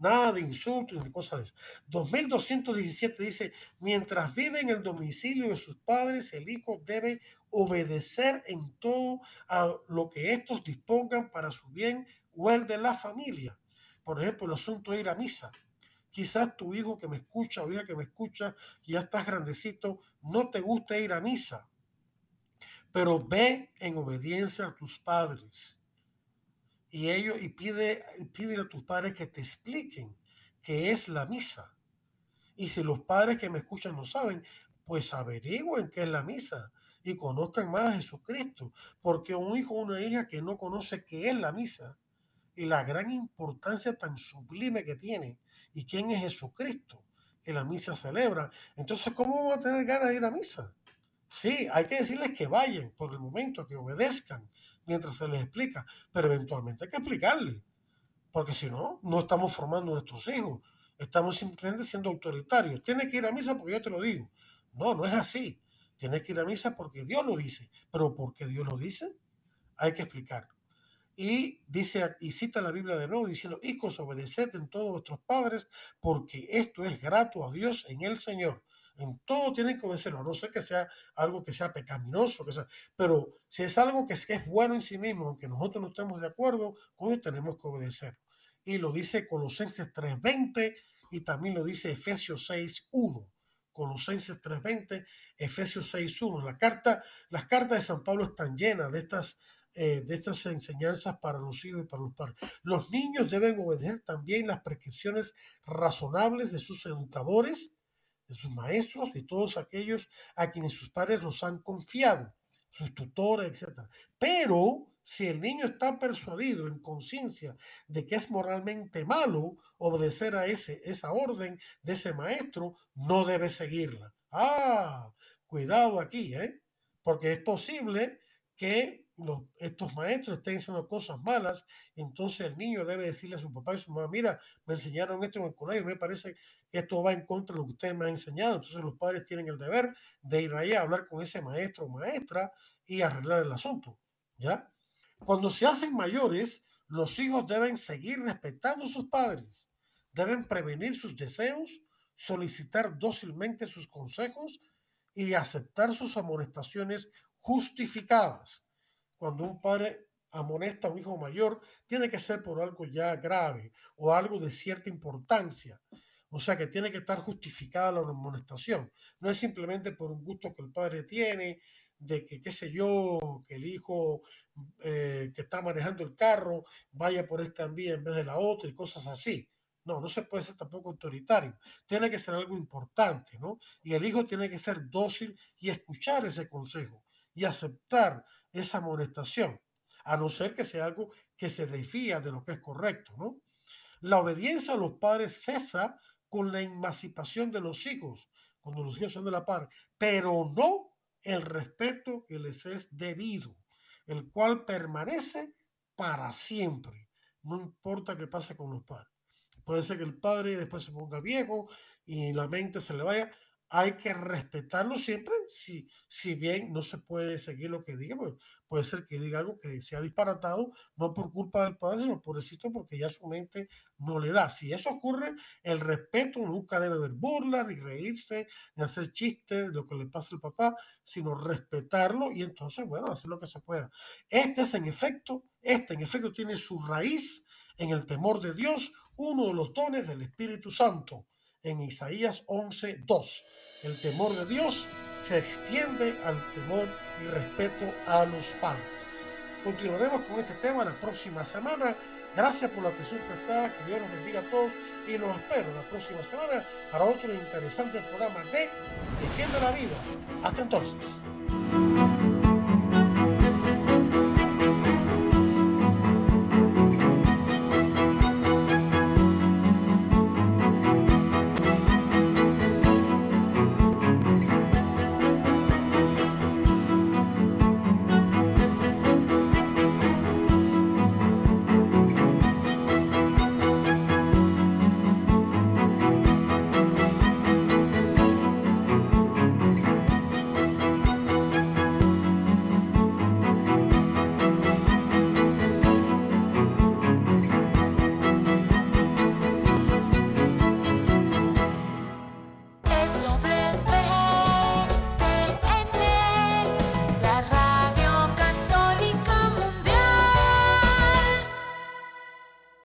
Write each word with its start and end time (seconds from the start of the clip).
Nada 0.00 0.32
de 0.32 0.40
insultos 0.40 1.04
ni 1.04 1.12
cosas 1.12 1.38
de 1.38 1.44
eso. 1.44 1.54
2217 1.88 3.22
dice, 3.22 3.52
mientras 3.80 4.34
vive 4.34 4.60
en 4.60 4.70
el 4.70 4.82
domicilio 4.82 5.50
de 5.50 5.58
sus 5.58 5.76
padres, 5.76 6.32
el 6.32 6.48
hijo 6.48 6.80
debe 6.86 7.20
obedecer 7.50 8.42
en 8.46 8.72
todo 8.78 9.20
a 9.46 9.76
lo 9.88 10.08
que 10.08 10.32
estos 10.32 10.64
dispongan 10.64 11.30
para 11.30 11.50
su 11.50 11.68
bien 11.68 12.06
o 12.34 12.50
el 12.50 12.66
de 12.66 12.78
la 12.78 12.94
familia. 12.94 13.58
Por 14.02 14.22
ejemplo, 14.22 14.46
el 14.46 14.54
asunto 14.54 14.92
de 14.92 15.00
ir 15.00 15.08
a 15.10 15.14
misa. 15.14 15.52
Quizás 16.10 16.56
tu 16.56 16.74
hijo 16.74 16.96
que 16.96 17.06
me 17.06 17.18
escucha 17.18 17.62
o 17.62 17.70
hija 17.70 17.84
que 17.84 17.94
me 17.94 18.04
escucha, 18.04 18.56
ya 18.82 19.00
estás 19.00 19.26
grandecito, 19.26 20.00
no 20.22 20.48
te 20.48 20.62
gusta 20.62 20.98
ir 20.98 21.12
a 21.12 21.20
misa. 21.20 21.68
Pero 22.90 23.22
ve 23.22 23.70
en 23.76 23.98
obediencia 23.98 24.66
a 24.66 24.74
tus 24.74 24.98
padres 24.98 25.76
y 26.90 27.10
ellos 27.10 27.40
y 27.40 27.48
pide, 27.50 28.04
pide 28.32 28.60
a 28.60 28.68
tus 28.68 28.82
padres 28.82 29.14
que 29.14 29.26
te 29.26 29.40
expliquen 29.40 30.16
qué 30.60 30.90
es 30.90 31.08
la 31.08 31.26
misa. 31.26 31.74
Y 32.56 32.68
si 32.68 32.82
los 32.82 33.00
padres 33.00 33.38
que 33.38 33.48
me 33.48 33.58
escuchan 33.58 33.96
no 33.96 34.04
saben, 34.04 34.42
pues 34.84 35.14
averigüen 35.14 35.90
qué 35.90 36.02
es 36.02 36.08
la 36.08 36.22
misa 36.22 36.72
y 37.02 37.16
conozcan 37.16 37.70
más 37.70 37.82
a 37.82 37.92
Jesucristo, 37.92 38.72
porque 39.00 39.34
un 39.34 39.56
hijo 39.56 39.74
o 39.74 39.82
una 39.82 40.00
hija 40.00 40.26
que 40.26 40.42
no 40.42 40.58
conoce 40.58 41.04
qué 41.04 41.30
es 41.30 41.36
la 41.36 41.52
misa 41.52 41.96
y 42.54 42.66
la 42.66 42.84
gran 42.84 43.10
importancia 43.10 43.96
tan 43.96 44.18
sublime 44.18 44.84
que 44.84 44.96
tiene 44.96 45.38
y 45.72 45.86
quién 45.86 46.10
es 46.10 46.20
Jesucristo 46.20 47.02
que 47.42 47.52
la 47.52 47.64
misa 47.64 47.94
celebra, 47.94 48.50
entonces 48.76 49.14
¿cómo 49.14 49.48
va 49.48 49.54
a 49.54 49.60
tener 49.60 49.84
ganas 49.86 50.10
de 50.10 50.16
ir 50.16 50.24
a 50.24 50.30
misa? 50.30 50.74
Sí, 51.28 51.68
hay 51.72 51.86
que 51.86 52.00
decirles 52.00 52.36
que 52.36 52.46
vayan 52.46 52.90
por 52.90 53.12
el 53.12 53.20
momento, 53.20 53.64
que 53.64 53.76
obedezcan, 53.76 54.46
mientras 54.90 55.14
se 55.14 55.28
les 55.28 55.42
explica, 55.42 55.86
pero 56.10 56.26
eventualmente 56.32 56.84
hay 56.84 56.90
que 56.90 56.96
explicarle, 56.96 57.62
porque 58.32 58.52
si 58.52 58.68
no, 58.68 58.98
no 59.04 59.20
estamos 59.20 59.54
formando 59.54 59.92
nuestros 59.92 60.26
hijos, 60.26 60.60
estamos 60.98 61.36
simplemente 61.36 61.84
siendo 61.84 62.10
autoritarios. 62.10 62.82
Tienes 62.82 63.08
que 63.08 63.18
ir 63.18 63.26
a 63.26 63.30
misa 63.30 63.56
porque 63.56 63.74
yo 63.74 63.82
te 63.82 63.90
lo 63.90 64.00
digo. 64.00 64.28
No, 64.72 64.96
no 64.96 65.04
es 65.04 65.14
así. 65.14 65.60
Tienes 65.96 66.22
que 66.24 66.32
ir 66.32 66.40
a 66.40 66.44
misa 66.44 66.76
porque 66.76 67.04
Dios 67.04 67.24
lo 67.24 67.36
dice, 67.36 67.70
pero 67.92 68.12
porque 68.16 68.48
Dios 68.48 68.66
lo 68.66 68.76
dice, 68.76 69.14
hay 69.76 69.94
que 69.94 70.02
explicarlo. 70.02 70.52
Y 71.14 71.60
dice, 71.68 72.16
y 72.20 72.32
cita 72.32 72.60
la 72.60 72.72
Biblia 72.72 72.96
de 72.96 73.06
nuevo 73.06 73.28
diciendo, 73.28 73.60
hijos, 73.62 74.00
obedeced 74.00 74.56
en 74.56 74.68
todos 74.68 74.90
vuestros 74.90 75.20
padres, 75.20 75.68
porque 76.00 76.48
esto 76.50 76.84
es 76.84 77.00
grato 77.00 77.46
a 77.46 77.52
Dios 77.52 77.86
en 77.88 78.02
el 78.02 78.18
Señor. 78.18 78.64
En 78.96 79.20
todo 79.24 79.52
tienen 79.52 79.80
que 79.80 79.86
obedecerlo, 79.86 80.20
a 80.20 80.24
no 80.24 80.34
ser 80.34 80.50
que 80.50 80.62
sea 80.62 80.88
algo 81.14 81.44
que 81.44 81.52
sea 81.52 81.72
pecaminoso, 81.72 82.44
que 82.44 82.52
sea, 82.52 82.66
pero 82.96 83.28
si 83.48 83.62
es 83.62 83.78
algo 83.78 84.06
que 84.06 84.14
es, 84.14 84.46
bueno 84.46 84.74
en 84.74 84.80
sí 84.80 84.98
mismo, 84.98 85.28
aunque 85.28 85.48
nosotros 85.48 85.82
no 85.82 85.88
estemos 85.88 86.20
de 86.20 86.26
acuerdo, 86.26 86.74
con 86.96 87.20
tenemos 87.20 87.56
que 87.56 87.68
obedecer. 87.68 88.18
Y 88.64 88.78
lo 88.78 88.92
dice 88.92 89.26
Colosenses 89.26 89.92
3.20 89.92 90.76
y 91.10 91.20
también 91.22 91.54
lo 91.54 91.64
dice 91.64 91.92
Efesios 91.92 92.50
6.1. 92.50 93.26
Colosenses 93.72 94.40
3.20, 94.40 95.06
Efesios 95.38 95.94
6.1. 95.94 96.44
La 96.44 96.58
carta, 96.58 97.02
las 97.30 97.46
cartas 97.46 97.78
de 97.78 97.84
San 97.84 98.04
Pablo 98.04 98.24
están 98.24 98.56
llenas 98.56 98.92
de 98.92 98.98
estas, 98.98 99.40
eh, 99.74 100.02
de 100.04 100.14
estas 100.14 100.44
enseñanzas 100.46 101.18
para 101.18 101.38
los 101.38 101.64
hijos 101.64 101.84
y 101.84 101.88
para 101.88 102.02
los 102.02 102.14
padres. 102.14 102.36
Los 102.62 102.90
niños 102.90 103.30
deben 103.30 103.58
obedecer 103.58 104.02
también 104.02 104.46
las 104.46 104.60
prescripciones 104.60 105.34
razonables 105.64 106.52
de 106.52 106.58
sus 106.58 106.84
educadores 106.86 107.74
de 108.30 108.36
sus 108.36 108.50
maestros 108.52 109.10
y 109.14 109.24
todos 109.24 109.56
aquellos 109.56 110.08
a 110.36 110.52
quienes 110.52 110.74
sus 110.74 110.88
padres 110.88 111.20
los 111.20 111.42
han 111.42 111.58
confiado, 111.58 112.32
sus 112.70 112.94
tutores, 112.94 113.60
etc. 113.60 113.80
Pero 114.18 114.86
si 115.02 115.26
el 115.26 115.40
niño 115.40 115.66
está 115.66 115.98
persuadido 115.98 116.68
en 116.68 116.78
conciencia 116.78 117.56
de 117.88 118.06
que 118.06 118.14
es 118.14 118.30
moralmente 118.30 119.04
malo 119.04 119.56
obedecer 119.78 120.36
a 120.36 120.46
ese, 120.46 120.80
esa 120.84 121.12
orden 121.12 121.58
de 121.82 121.94
ese 121.94 122.14
maestro, 122.14 122.76
no 122.94 123.24
debe 123.24 123.48
seguirla. 123.48 124.14
Ah, 124.30 125.12
cuidado 125.46 125.98
aquí, 125.98 126.32
¿eh? 126.34 126.62
Porque 127.02 127.32
es 127.32 127.42
posible 127.42 128.20
que 128.56 129.06
estos 129.56 129.94
maestros 129.94 130.38
estén 130.38 130.58
haciendo 130.58 130.86
cosas 130.86 131.18
malas, 131.20 131.66
entonces 131.94 132.46
el 132.46 132.56
niño 132.56 132.84
debe 132.84 133.04
decirle 133.04 133.36
a 133.36 133.40
su 133.40 133.52
papá 133.52 133.74
y 133.74 133.78
su 133.78 133.92
mamá, 133.92 134.08
mira, 134.10 134.40
me 134.66 134.74
enseñaron 134.74 135.22
esto 135.24 135.40
en 135.40 135.46
el 135.46 135.54
colegio, 135.54 135.84
me 135.84 135.96
parece 135.96 136.36
esto 136.72 137.02
va 137.02 137.12
en 137.12 137.26
contra 137.26 137.54
de 137.54 137.60
lo 137.60 137.66
que 137.66 137.72
usted 137.72 137.94
me 137.94 138.06
ha 138.06 138.08
enseñado, 138.08 138.56
entonces 138.56 138.80
los 138.80 138.96
padres 138.96 139.24
tienen 139.24 139.48
el 139.48 139.58
deber 139.58 139.94
de 140.20 140.42
ir 140.42 140.54
ahí 140.54 140.72
a 140.72 140.82
hablar 140.82 141.08
con 141.08 141.22
ese 141.22 141.42
maestro 141.42 141.84
o 141.84 141.88
maestra 141.88 142.52
y 142.86 143.02
arreglar 143.02 143.44
el 143.44 143.52
asunto, 143.52 143.98
¿ya? 144.36 144.72
Cuando 145.18 145.50
se 145.50 145.66
hacen 145.66 145.94
mayores, 145.94 146.64
los 146.88 147.18
hijos 147.18 147.46
deben 147.46 147.76
seguir 147.76 148.20
respetando 148.20 148.86
a 148.86 148.88
sus 148.88 149.08
padres, 149.08 149.68
deben 150.12 150.44
prevenir 150.44 150.98
sus 150.98 151.16
deseos, 151.16 151.82
solicitar 152.14 152.98
dócilmente 152.98 153.66
sus 153.66 153.86
consejos 153.86 154.60
y 155.14 155.34
aceptar 155.34 155.94
sus 155.94 156.16
amonestaciones 156.16 157.10
justificadas 157.38 158.64
cuando 159.20 159.44
un 159.44 159.60
padre 159.60 160.08
amonesta 160.32 160.88
a 160.88 160.90
un 160.90 160.98
hijo 160.98 161.18
mayor, 161.18 161.60
tiene 161.86 162.10
que 162.10 162.18
ser 162.18 162.42
por 162.42 162.60
algo 162.62 162.86
ya 162.86 163.16
grave 163.16 163.72
o 163.96 164.14
algo 164.14 164.38
de 164.38 164.50
cierta 164.50 164.88
importancia. 164.88 165.78
O 166.30 166.40
sea 166.40 166.56
que 166.56 166.68
tiene 166.68 166.90
que 166.90 166.98
estar 166.98 167.18
justificada 167.18 167.92
la 167.92 168.00
amonestación. 168.00 168.90
No 169.18 169.30
es 169.30 169.38
simplemente 169.38 169.92
por 169.92 170.12
un 170.12 170.24
gusto 170.24 170.54
que 170.54 170.62
el 170.62 170.70
padre 170.70 171.02
tiene, 171.02 171.60
de 171.98 172.24
que, 172.24 172.40
qué 172.40 172.50
sé 172.50 172.72
yo, 172.72 173.44
que 173.46 173.56
el 173.56 173.66
hijo 173.66 174.22
eh, 174.82 175.32
que 175.34 175.42
está 175.42 175.60
manejando 175.60 176.02
el 176.02 176.16
carro 176.16 176.64
vaya 176.92 177.26
por 177.26 177.40
esta 177.42 177.66
vía 177.68 177.94
en 177.94 178.04
vez 178.04 178.16
de 178.16 178.24
la 178.24 178.38
otra 178.38 178.68
y 178.68 178.74
cosas 178.74 179.06
así. 179.06 179.48
No, 179.84 180.00
no 180.00 180.08
se 180.08 180.22
puede 180.22 180.42
ser 180.42 180.56
tampoco 180.56 180.90
autoritario. 180.90 181.56
Tiene 181.86 182.10
que 182.10 182.18
ser 182.18 182.34
algo 182.34 182.56
importante, 182.56 183.38
¿no? 183.38 183.58
Y 183.82 183.94
el 183.94 184.04
hijo 184.04 184.26
tiene 184.26 184.48
que 184.48 184.58
ser 184.58 184.88
dócil 184.88 185.38
y 185.58 185.70
escuchar 185.70 186.24
ese 186.24 186.48
consejo 186.48 187.04
y 187.34 187.44
aceptar 187.44 188.24
esa 188.52 188.78
amonestación, 188.78 189.60
a 190.04 190.16
no 190.16 190.28
ser 190.28 190.54
que 190.54 190.64
sea 190.64 190.86
algo 190.86 191.12
que 191.36 191.48
se 191.48 191.66
desfía 191.66 192.20
de 192.20 192.32
lo 192.32 192.44
que 192.44 192.52
es 192.52 192.60
correcto, 192.60 193.14
¿no? 193.16 193.40
La 194.00 194.18
obediencia 194.18 194.74
a 194.74 194.78
los 194.78 194.94
padres 194.98 195.42
cesa 195.42 195.98
con 196.30 196.50
la 196.52 196.62
emancipación 196.62 197.50
de 197.50 197.60
los 197.60 197.84
hijos, 197.86 198.30
cuando 198.60 198.82
los 198.82 198.96
hijos 198.96 199.12
son 199.12 199.24
de 199.24 199.32
la 199.32 199.44
par, 199.44 199.68
pero 199.98 200.50
no 200.56 200.96
el 201.22 201.42
respeto 201.42 202.24
que 202.26 202.38
les 202.38 202.64
es 202.64 202.96
debido, 202.96 203.58
el 204.06 204.30
cual 204.30 204.64
permanece 204.64 205.54
para 205.94 206.32
siempre, 206.32 207.10
no 207.42 207.60
importa 207.60 208.16
qué 208.16 208.26
pase 208.26 208.56
con 208.56 208.70
los 208.70 208.82
padres. 208.84 209.12
Puede 209.64 209.82
ser 209.82 209.98
que 209.98 210.04
el 210.04 210.18
padre 210.18 210.56
después 210.56 210.84
se 210.84 210.92
ponga 210.92 211.20
viejo 211.20 211.68
y 212.06 212.32
la 212.32 212.48
mente 212.48 212.80
se 212.80 212.94
le 212.94 213.02
vaya, 213.02 213.30
hay 213.72 213.92
que 213.96 214.12
respetarlo 214.12 214.98
siempre, 214.98 215.32
si, 215.46 215.88
si 216.08 216.34
bien 216.34 216.72
no 216.72 216.82
se 216.82 216.98
puede 216.98 217.38
seguir 217.38 217.70
lo 217.70 217.84
que 217.84 217.96
diga, 217.96 218.16
pues 218.16 218.34
puede 218.66 218.82
ser 218.82 219.06
que 219.06 219.20
diga 219.20 219.38
algo 219.38 219.60
que 219.60 219.80
sea 219.80 220.00
disparatado, 220.00 220.72
no 220.96 221.14
por 221.14 221.32
culpa 221.32 221.64
del 221.64 221.78
padre, 221.78 222.02
sino 222.02 222.20
por 222.20 222.36
éxito, 222.36 222.72
porque 222.72 222.98
ya 222.98 223.08
su 223.08 223.28
mente 223.28 223.68
no 223.98 224.18
le 224.18 224.32
da. 224.32 224.48
Si 224.48 224.72
eso 224.72 224.90
ocurre, 224.90 225.36
el 225.62 225.78
respeto 225.78 226.40
nunca 226.40 226.80
debe 226.80 226.96
haber 226.96 227.12
burla, 227.12 227.62
ni 227.62 227.76
reírse, 227.76 228.48
ni 228.74 228.82
hacer 228.82 229.12
chistes 229.12 229.68
de 229.68 229.72
lo 229.72 229.86
que 229.86 229.94
le 229.94 230.06
pasa 230.06 230.34
al 230.34 230.40
papá, 230.40 230.76
sino 231.04 231.36
respetarlo 231.36 232.32
y 232.32 232.42
entonces, 232.42 232.84
bueno, 232.86 233.12
hacer 233.12 233.30
lo 233.30 233.38
que 233.38 233.46
se 233.46 233.60
pueda. 233.60 233.88
Este 234.28 234.62
es 234.62 234.74
en 234.74 234.86
efecto, 234.86 235.44
este 235.62 235.94
en 235.94 236.02
efecto 236.02 236.32
tiene 236.32 236.56
su 236.56 236.80
raíz 236.80 237.46
en 237.76 237.90
el 237.90 238.04
temor 238.04 238.40
de 238.40 238.52
Dios, 238.52 238.92
uno 239.14 239.46
de 239.46 239.54
los 239.54 239.72
dones 239.72 240.08
del 240.08 240.22
Espíritu 240.22 240.72
Santo 240.72 241.26
en 241.62 241.82
Isaías 241.82 242.44
11:2. 242.46 243.44
El 243.82 244.00
temor 244.00 244.32
de 244.34 244.46
Dios 244.46 244.86
se 245.16 245.38
extiende 245.38 246.18
al 246.24 246.52
temor 246.52 246.88
y 247.22 247.26
respeto 247.26 247.92
a 248.06 248.24
los 248.26 248.52
padres. 248.60 249.06
Continuaremos 249.64 250.22
con 250.22 250.38
este 250.38 250.54
tema 250.54 250.84
la 250.84 250.98
próxima 251.00 251.44
semana. 251.44 251.96
Gracias 252.36 252.70
por 252.70 252.84
la 252.84 252.90
atención 252.90 253.20
prestada, 253.26 253.76
que 253.76 253.84
Dios 253.84 254.00
nos 254.00 254.10
bendiga 254.12 254.40
a 254.40 254.50
todos 254.50 254.72
y 255.08 255.18
los 255.18 255.36
espero 255.36 255.74
la 255.74 255.88
próxima 255.88 256.22
semana 256.22 256.66
para 256.92 257.04
otro 257.04 257.32
interesante 257.34 258.00
programa 258.02 258.44
de 258.44 258.70
Defiende 259.20 259.60
la 259.60 259.72
Vida. 259.72 259.96
Hasta 260.44 260.62
entonces. 260.62 261.22